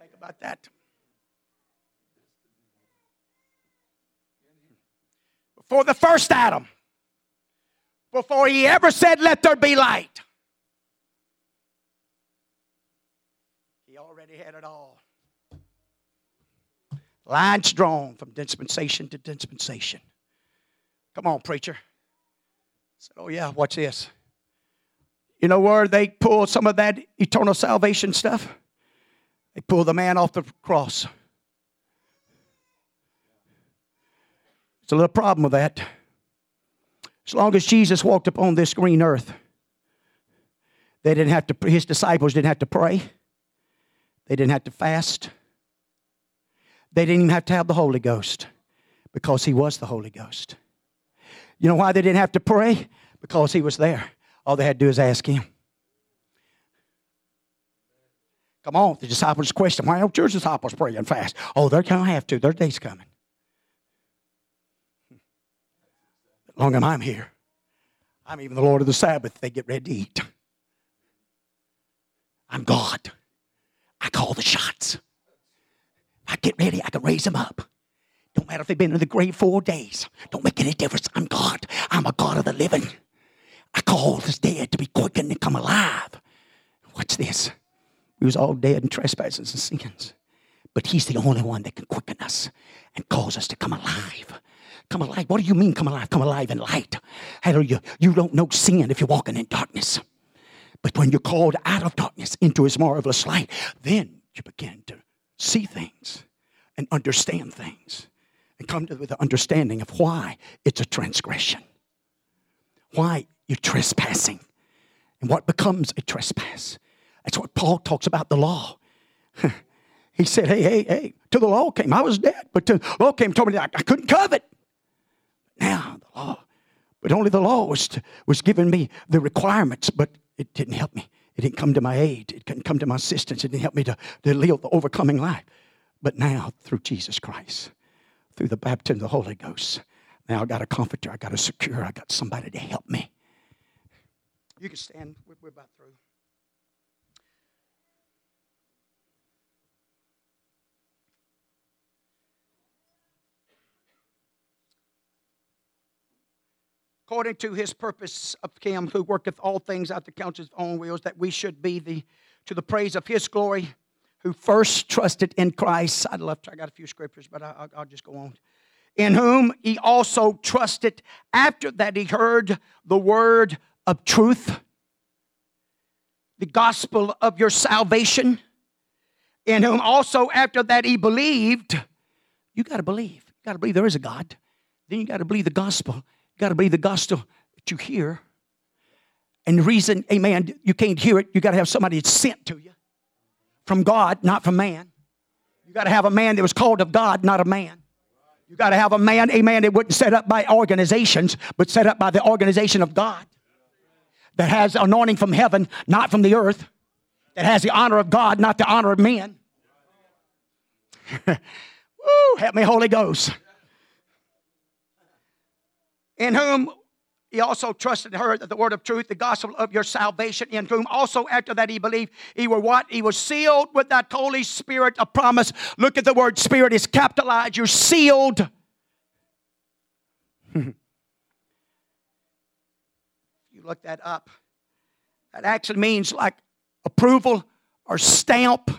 [0.00, 0.68] Think about that.
[5.56, 6.66] Before the first Adam
[8.14, 10.20] before he ever said, Let there be light.
[13.86, 14.98] He already had it all.
[17.26, 20.00] Lines drawn from dispensation to dispensation.
[21.14, 21.76] Come on, preacher.
[21.76, 24.08] I said, Oh, yeah, watch this.
[25.40, 28.48] You know where they pull some of that eternal salvation stuff?
[29.54, 31.06] They pull the man off the cross.
[34.84, 35.82] It's a little problem with that.
[37.26, 39.32] As long as Jesus walked upon this green earth,
[41.02, 43.02] they didn't have to, his disciples didn't have to pray.
[44.26, 45.30] They didn't have to fast.
[46.92, 48.46] They didn't even have to have the Holy Ghost
[49.12, 50.56] because he was the Holy Ghost.
[51.58, 52.88] You know why they didn't have to pray?
[53.20, 54.10] Because he was there.
[54.44, 55.44] All they had to do is ask him.
[58.64, 61.36] Come on, the disciples question, why don't your disciples pray and fast?
[61.54, 62.38] Oh, they're going to have to.
[62.38, 63.04] Their day's coming.
[66.56, 67.32] Long as I'm here.
[68.26, 69.40] I'm even the Lord of the Sabbath.
[69.40, 70.20] They get ready to eat.
[72.48, 73.12] I'm God.
[74.00, 74.98] I call the shots.
[76.26, 77.68] I get ready, I can raise them up.
[78.34, 80.08] Don't matter if they've been in the grave four days.
[80.30, 81.08] Don't make any difference.
[81.14, 81.66] I'm God.
[81.90, 82.86] I'm a God of the living.
[83.74, 86.20] I call the dead to be quickened and come alive.
[86.94, 87.50] What's this?
[88.20, 90.14] We was all dead in trespasses and sins.
[90.74, 92.50] But he's the only one that can quicken us
[92.96, 94.40] and cause us to come alive.
[94.90, 95.24] Come alive.
[95.28, 96.10] What do you mean come alive?
[96.10, 96.98] Come alive in light.
[97.40, 97.80] Hallelujah.
[97.98, 100.00] You don't know sin if you're walking in darkness.
[100.82, 103.50] But when you're called out of darkness into his marvelous light,
[103.82, 104.96] then you begin to
[105.38, 106.24] see things
[106.76, 108.08] and understand things
[108.58, 111.62] and come to the understanding of why it's a transgression,
[112.94, 114.40] why you're trespassing,
[115.20, 116.78] and what becomes a trespass.
[117.24, 118.78] That's what Paul talks about the law.
[120.12, 121.92] he said, Hey, hey, hey, to the law came.
[121.92, 124.44] I was dead, but to the law came, told me I couldn't covet.
[125.60, 126.44] Now, the law.
[127.00, 130.94] But only the law was, to, was giving me the requirements, but it didn't help
[130.94, 131.08] me.
[131.36, 132.32] It didn't come to my aid.
[132.32, 133.44] It didn't come to my assistance.
[133.44, 135.44] It didn't help me to, to live the overcoming life.
[136.02, 137.72] But now, through Jesus Christ,
[138.36, 139.82] through the baptism of the Holy Ghost,
[140.28, 141.10] now I got a comforter.
[141.10, 141.84] I got a secure.
[141.84, 143.10] I got somebody to help me.
[144.60, 145.16] You can stand.
[145.42, 145.92] We're about through.
[157.06, 160.56] According to his purpose of him who worketh all things out the counsel of his
[160.56, 162.02] own wills, that we should be the
[162.46, 163.68] to the praise of his glory,
[164.18, 166.06] who first trusted in Christ.
[166.10, 168.34] I'd love to, I got a few scriptures, but I, will just go on.
[168.96, 171.02] In whom he also trusted
[171.32, 174.60] after that he heard the word of truth,
[176.38, 178.38] the gospel of your salvation,
[179.46, 181.80] in whom also after that he believed.
[182.54, 183.24] You got to believe.
[183.26, 184.36] You got to believe there is a God.
[184.88, 186.02] Then you got to believe the gospel
[186.38, 188.20] got to believe the gospel that you hear.
[189.46, 192.46] And the reason, amen, you can't hear it, you got to have somebody that's sent
[192.46, 192.72] to you
[193.66, 194.90] from God, not from man.
[195.66, 197.82] You got to have a man that was called of God, not a man.
[198.48, 201.86] You got to have a man, amen, that wasn't set up by organizations, but set
[201.86, 203.26] up by the organization of God.
[204.36, 206.66] that has anointing from heaven, not from the earth,
[207.34, 209.36] that has the honor of God, not the honor of men.
[211.26, 211.36] Woo,
[212.38, 213.30] help me, Holy Ghost.
[216.16, 216.70] In whom
[217.30, 220.66] he also trusted her that the word of truth, the gospel of your salvation, in
[220.66, 222.86] whom also after that he believed, he were what?
[222.88, 225.52] He was sealed with that Holy Spirit of promise.
[225.76, 227.56] Look at the word spirit is capitalized.
[227.56, 228.38] You're sealed.
[230.54, 230.74] you
[233.64, 234.30] look that up.
[235.32, 236.34] That actually means like
[236.84, 237.42] approval
[237.84, 238.70] or stamp.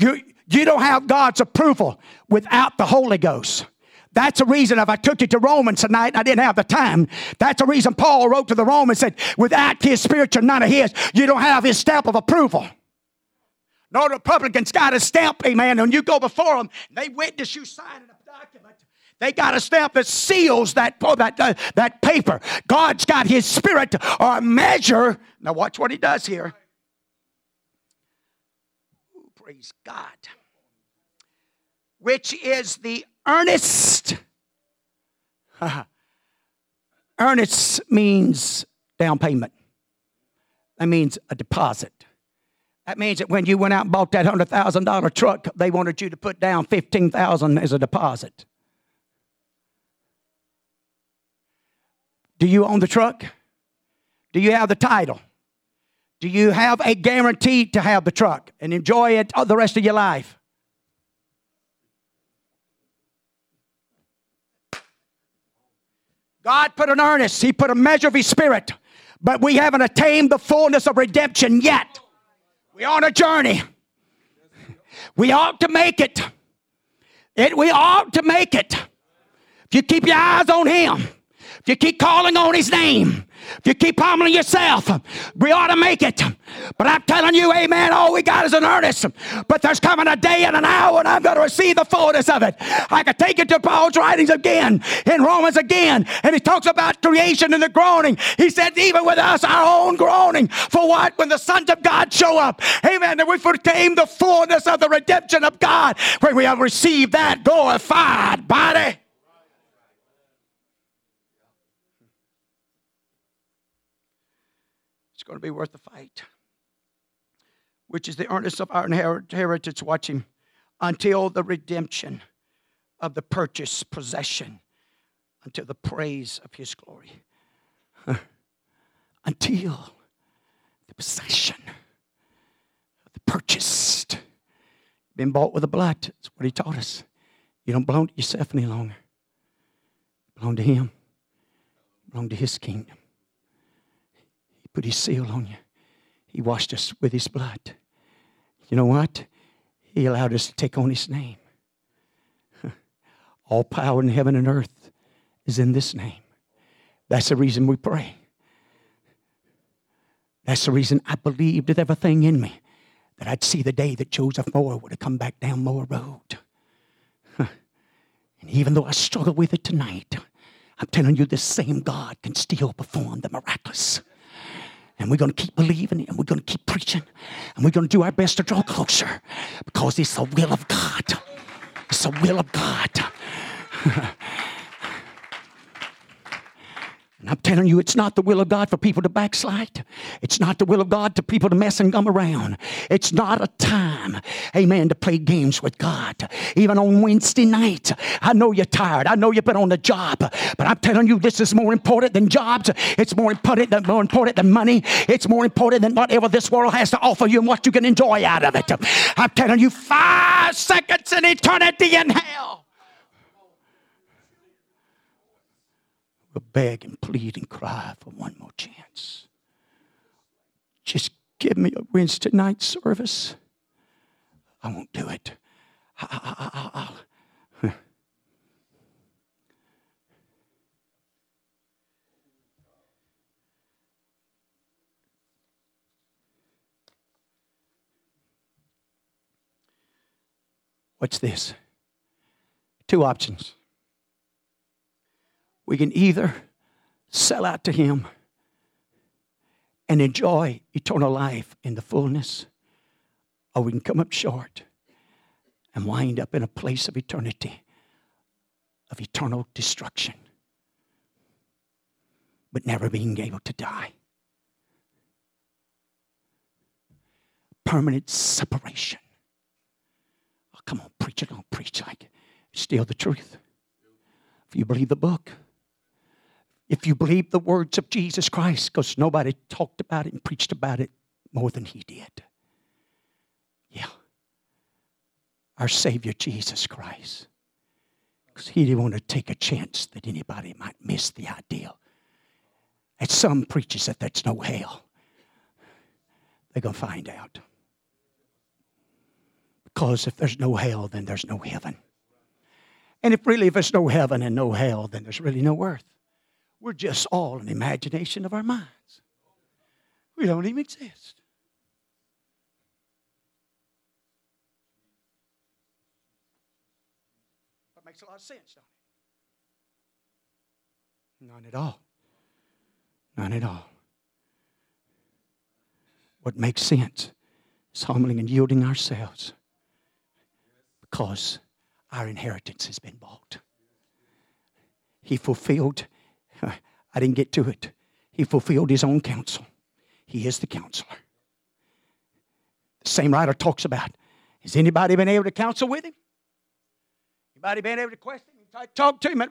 [0.00, 3.66] You, you don't have God's approval without the Holy Ghost.
[4.12, 7.06] That's the reason if I took you to Romans tonight I didn't have the time.
[7.38, 10.70] That's the reason Paul wrote to the Romans said, without his spirit, you're none of
[10.70, 10.92] his.
[11.14, 12.66] You don't have his stamp of approval.
[13.92, 15.78] Notary publics got a stamp, amen.
[15.78, 18.76] When you go before them, they witness you signing a document.
[19.20, 22.40] They got a stamp that seals that, oh, that, uh, that paper.
[22.66, 25.18] God's got his spirit or a measure.
[25.40, 26.54] Now, watch what he does here.
[29.50, 30.28] Praise God.
[31.98, 34.16] Which is the earnest.
[37.18, 38.64] earnest means
[38.96, 39.52] down payment.
[40.78, 41.92] That means a deposit.
[42.86, 45.72] That means that when you went out and bought that hundred thousand dollar truck, they
[45.72, 48.44] wanted you to put down fifteen thousand as a deposit.
[52.38, 53.24] Do you own the truck?
[54.32, 55.20] Do you have the title?
[56.20, 59.84] Do you have a guarantee to have the truck and enjoy it the rest of
[59.84, 60.38] your life?
[66.42, 68.72] God put an earnest, He put a measure of His Spirit,
[69.20, 72.00] but we haven't attained the fullness of redemption yet.
[72.74, 73.62] We're on a journey.
[75.16, 76.20] We ought to make it.
[77.36, 77.56] it.
[77.56, 78.74] We ought to make it.
[78.74, 81.08] If you keep your eyes on Him,
[81.70, 83.24] you keep calling on His name,
[83.58, 84.90] if you keep humbling yourself,
[85.36, 86.22] we ought to make it.
[86.76, 89.06] But I'm telling you, amen, all we got is an earnest.
[89.48, 92.28] But there's coming a day and an hour and I'm going to receive the fullness
[92.28, 92.56] of it.
[92.58, 97.02] I could take it to Paul's writings again, in Romans again, and he talks about
[97.02, 98.18] creation and the groaning.
[98.36, 100.48] He said, even with us, our own groaning.
[100.48, 101.16] For what?
[101.18, 104.88] When the sons of God show up, amen, that we proclaim the fullness of the
[104.88, 108.99] redemption of God, when we have received that glorified body.
[115.30, 116.24] Going to be worth the fight,
[117.86, 118.88] which is the earnest of our
[119.30, 119.80] heritage.
[119.80, 120.24] watching
[120.80, 122.20] until the redemption
[122.98, 124.58] of the purchased possession,
[125.44, 127.22] until the praise of his glory.
[129.24, 129.94] until
[130.88, 131.62] the possession
[133.06, 134.18] of the purchased,
[135.14, 136.02] been bought with the blood.
[136.02, 137.04] That's what he taught us.
[137.64, 138.96] You don't belong to yourself any longer.
[140.26, 140.90] You belong to him.
[142.04, 142.96] You belong to his kingdom
[144.72, 145.56] put his seal on you.
[146.26, 147.74] He washed us with his blood.
[148.68, 149.24] You know what?
[149.82, 151.36] He allowed us to take on his name.
[153.48, 154.90] All power in heaven and earth
[155.46, 156.22] is in this name.
[157.08, 158.14] That's the reason we pray.
[160.44, 162.60] That's the reason I believed with everything in me
[163.18, 166.38] that I'd see the day that Joseph Moore would have come back down Moore Road.
[168.40, 170.16] And even though I struggle with it tonight,
[170.78, 174.00] I'm telling you, this same God can still perform the miraculous.
[175.00, 177.02] And we're going to keep believing and we're going to keep preaching
[177.56, 179.22] and we're going to do our best to draw closer
[179.64, 181.04] because it's the will of God.
[181.88, 182.90] It's the will of God.
[187.20, 189.84] And I'm telling you, it's not the will of God for people to backslide.
[190.22, 192.56] It's not the will of God to people to mess and gum around.
[192.90, 194.22] It's not a time,
[194.56, 196.30] amen, to play games with God.
[196.56, 197.92] Even on Wednesday night,
[198.22, 199.06] I know you're tired.
[199.06, 202.14] I know you've been on the job, but I'm telling you, this is more important
[202.14, 202.70] than jobs.
[202.96, 204.82] It's more important than more important than money.
[205.06, 207.84] It's more important than whatever this world has to offer you and what you can
[207.84, 208.70] enjoy out of it.
[209.18, 212.64] I'm telling you, five seconds in eternity in hell
[216.32, 219.26] will beg and plead and cry for one more chance.
[220.84, 223.36] Just give me a Wednesday night service.
[224.62, 225.32] I won't do it.
[225.98, 226.90] I,
[241.00, 241.54] What's this?
[242.86, 243.54] Two options.
[245.70, 246.34] We can either
[247.10, 248.08] sell out to Him
[249.88, 252.46] and enjoy eternal life in the fullness,
[253.54, 254.64] or we can come up short
[255.72, 257.62] and wind up in a place of eternity,
[258.90, 260.14] of eternal destruction.
[262.52, 263.92] but never being able to die.
[267.62, 268.98] Permanent separation.
[270.52, 271.28] Oh, come on, preach it.
[271.28, 272.10] Don't preach like
[272.52, 273.36] it's still the truth.
[274.48, 275.30] If you believe the book,
[276.70, 280.52] if you believe the words of Jesus Christ, because nobody talked about it and preached
[280.52, 280.90] about it
[281.32, 282.22] more than he did.
[283.70, 283.88] Yeah.
[285.58, 287.26] Our Savior Jesus Christ.
[288.28, 291.76] Because he didn't want to take a chance that anybody might miss the ideal.
[293.00, 294.84] And some preachers that there's no hell.
[296.52, 297.40] They're going to find out.
[299.64, 301.76] Because if there's no hell, then there's no heaven.
[303.02, 305.82] And if really, if there's no heaven and no hell, then there's really no earth.
[306.60, 309.00] We're just all an imagination of our minds.
[310.16, 311.20] We don't even exist.
[317.74, 318.64] That makes a lot of sense, don't
[321.28, 321.32] it?
[321.32, 321.80] None at all.
[323.16, 323.70] None at all.
[326.22, 327.12] What makes sense
[327.74, 329.32] is humbling and yielding ourselves
[330.80, 331.38] because
[331.92, 333.38] our inheritance has been bought.
[335.02, 335.86] He fulfilled,
[336.94, 337.70] I didn't get to it,
[338.10, 339.46] he fulfilled his own counsel.
[340.06, 340.96] He is the counselor.
[342.82, 343.90] The same writer talks about
[344.40, 345.94] has anybody been able to counsel with him?
[347.36, 348.66] Anybody been able to question him?
[348.74, 349.22] Talk to him?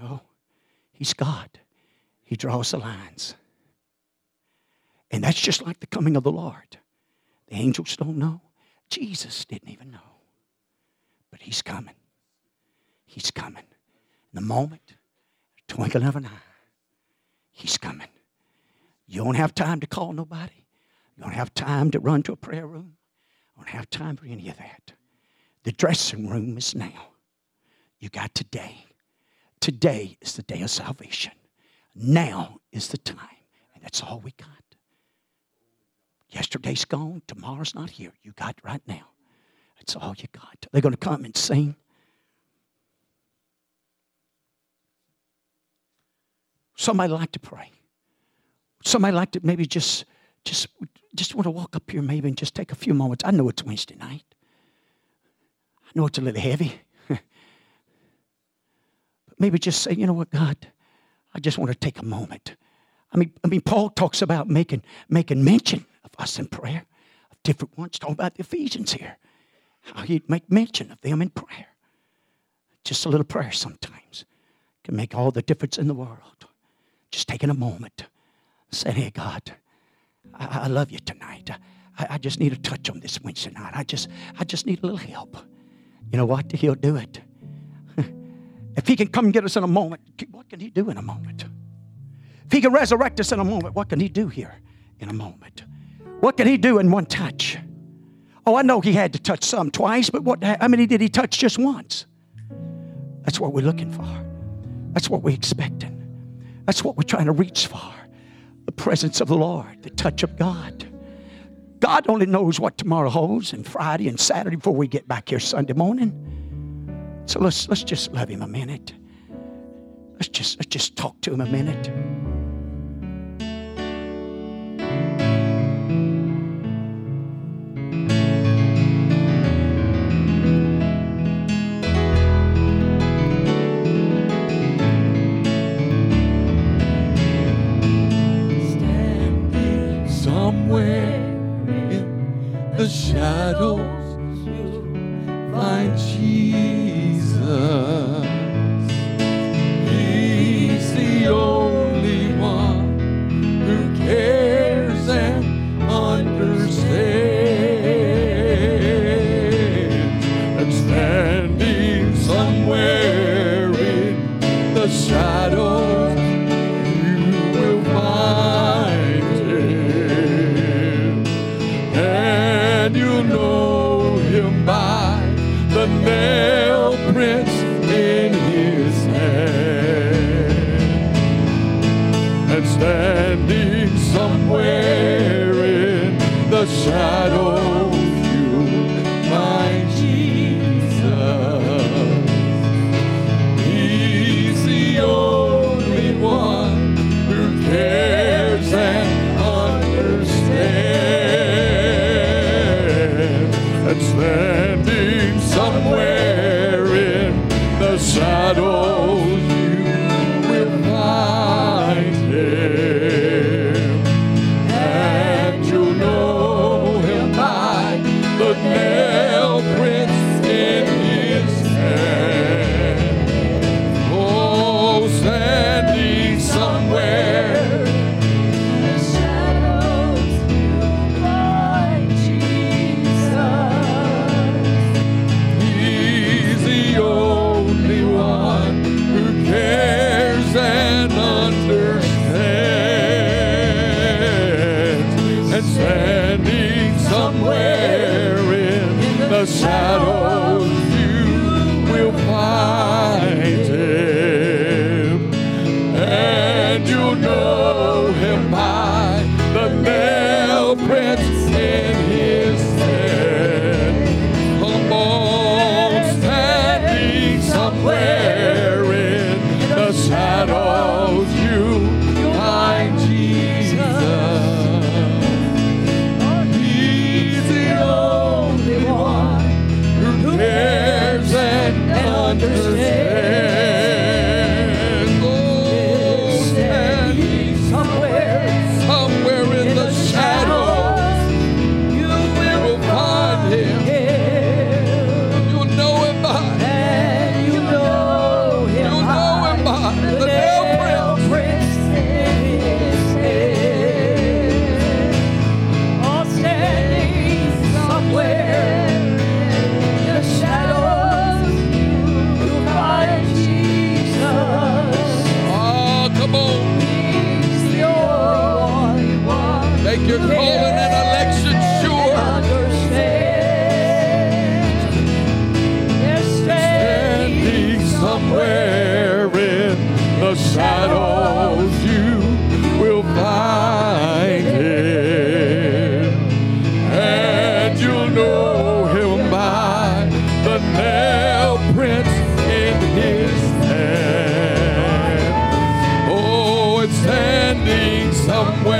[0.00, 0.20] No,
[0.92, 1.48] he's God.
[2.22, 3.34] He draws the lines.
[5.10, 6.78] And that's just like the coming of the Lord.
[7.48, 8.40] The angels don't know.
[8.88, 9.98] Jesus didn't even know.
[11.30, 11.94] But he's coming.
[13.04, 13.64] He's coming.
[14.32, 14.94] In the moment,
[15.70, 16.46] twinkling of an eye,
[17.52, 18.08] he's coming.
[19.06, 20.64] You don't have time to call nobody.
[21.16, 22.96] You don't have time to run to a prayer room.
[23.56, 24.92] You don't have time for any of that.
[25.62, 27.12] The dressing room is now.
[28.00, 28.86] You got today.
[29.60, 31.32] Today is the day of salvation.
[31.94, 33.18] Now is the time.
[33.74, 34.48] And that's all we got.
[36.30, 37.22] Yesterday's gone.
[37.28, 38.12] Tomorrow's not here.
[38.22, 39.10] You got right now.
[39.78, 40.66] That's all you got.
[40.72, 41.76] They're going to come and sing.
[46.80, 47.70] Somebody like to pray.
[48.82, 50.06] Somebody like to maybe just
[50.46, 50.68] just
[51.14, 53.22] just want to walk up here maybe and just take a few moments.
[53.22, 54.24] I know it's Wednesday night.
[55.84, 56.80] I know it's a little heavy.
[57.08, 57.20] but
[59.38, 60.56] maybe just say, you know what, God,
[61.34, 62.56] I just want to take a moment.
[63.12, 66.86] I mean, I mean, Paul talks about making making mention of us in prayer,
[67.30, 67.98] of different ones.
[67.98, 69.18] Talking about the Ephesians here,
[69.82, 71.66] how he'd make mention of them in prayer.
[72.84, 74.24] Just a little prayer sometimes
[74.82, 76.46] can make all the difference in the world.
[77.10, 78.04] Just taking a moment,
[78.70, 79.54] saying, "Hey, God,
[80.34, 81.50] I, I love you tonight.
[81.98, 83.72] I, I just need a touch on this Wednesday night.
[83.74, 84.08] I just,
[84.38, 85.36] I just need a little help.
[86.10, 86.50] You know what?
[86.52, 87.20] He'll do it."
[88.76, 90.00] If he can come get us in a moment,
[90.30, 91.44] what can he do in a moment?
[92.46, 94.54] If he can resurrect us in a moment, what can he do here
[95.00, 95.64] in a moment?
[96.20, 97.58] What can he do in one touch?
[98.46, 101.08] Oh, I know he had to touch some twice, but what, how many did he
[101.08, 102.06] touch just once?
[103.22, 104.06] That's what we're looking for.
[104.92, 105.99] That's what we're expecting.
[106.70, 107.92] That's what we're trying to reach for.
[108.66, 110.88] The presence of the Lord, the touch of God.
[111.80, 115.40] God only knows what tomorrow holds and Friday and Saturday before we get back here
[115.40, 116.12] Sunday morning.
[117.26, 118.94] So let's let's just love him a minute.
[120.12, 121.90] Let's just let's just talk to him a minute.
[143.20, 143.99] In
[203.90, 204.20] understands.
[204.20, 204.59] And
[348.40, 348.79] somewhere.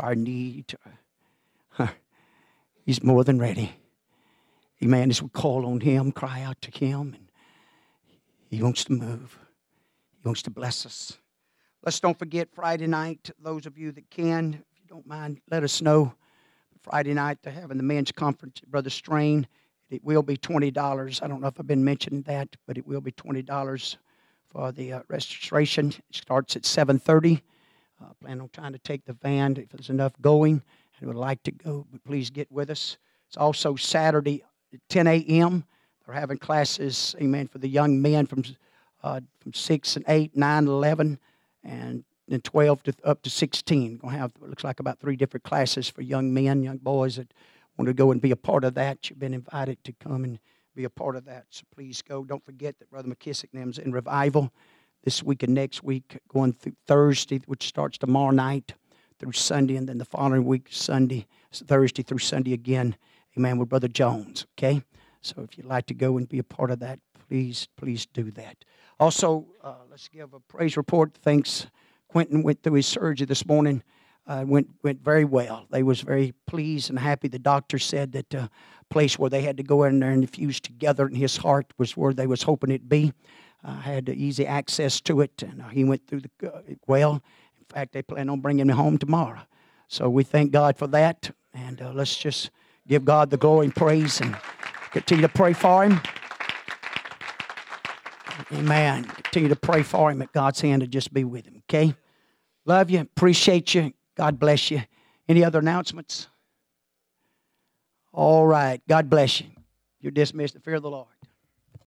[0.00, 0.74] our need.
[2.84, 3.72] He's more than ready.
[4.82, 5.10] Amen.
[5.10, 7.28] As we call on Him, cry out to Him, and
[8.50, 9.38] He wants to move.
[10.22, 11.18] He wants to bless us.
[11.84, 15.62] Let's don't forget Friday night, those of you that can, if you don't mind, let
[15.62, 16.14] us know.
[16.82, 19.46] Friday night, they're having the men's conference at Brother Strain.
[19.90, 21.22] It will be $20.
[21.22, 23.96] I don't know if I've been mentioning that, but it will be $20
[24.48, 25.88] for the uh, registration.
[25.88, 27.42] It starts at 730.
[28.00, 30.62] Uh, plan on trying to take the van if there's enough going
[31.00, 32.96] and would like to go, but please get with us.
[33.26, 35.64] It's also Saturday at 10 a.m.
[36.06, 38.44] They're having classes, amen, for the young men from,
[39.02, 41.18] uh, from 6 and 8, 9, 11,
[41.64, 43.96] and then 12 to up to 16.
[43.96, 47.32] Going to have, looks like about three different classes for young men, young boys that
[47.76, 49.10] want to go and be a part of that.
[49.10, 50.38] You've been invited to come and
[50.74, 51.46] be a part of that.
[51.50, 52.24] So please go.
[52.24, 54.52] Don't forget that Brother McKissick and them's in revival
[55.04, 58.74] this week and next week, going through Thursday, which starts tomorrow night
[59.18, 62.96] through Sunday, and then the following week, Sunday, Thursday through Sunday again.
[63.36, 63.58] Amen.
[63.58, 64.46] With Brother Jones.
[64.58, 64.82] Okay.
[65.20, 68.30] So if you'd like to go and be a part of that, please, please do
[68.32, 68.64] that.
[69.00, 71.14] Also, uh, let's give a praise report.
[71.22, 71.66] Thanks.
[72.08, 73.82] Quentin went through his surgery this morning.
[74.26, 75.66] Uh, went went very well.
[75.70, 77.28] They was very pleased and happy.
[77.28, 78.48] The doctor said that uh,
[78.90, 81.96] place where they had to go in there and infuse together in his heart was
[81.96, 83.12] where they was hoping it be.
[83.64, 87.14] Uh, had easy access to it, and uh, he went through the uh, well.
[87.58, 89.40] In fact, they plan on bringing me home tomorrow.
[89.88, 92.50] So we thank God for that, and uh, let's just
[92.86, 94.36] give God the glory and praise, and
[94.92, 96.00] continue to pray for him.
[98.52, 99.04] Amen.
[99.04, 101.62] Continue to pray for him at God's hand to just be with him.
[101.68, 101.94] Okay.
[102.64, 103.00] Love you.
[103.00, 103.92] Appreciate you.
[104.16, 104.82] God bless you.
[105.28, 106.28] Any other announcements?
[108.12, 108.80] All right.
[108.88, 109.48] God bless you.
[110.00, 110.54] You're dismissed.
[110.54, 111.17] The fear of the Lord.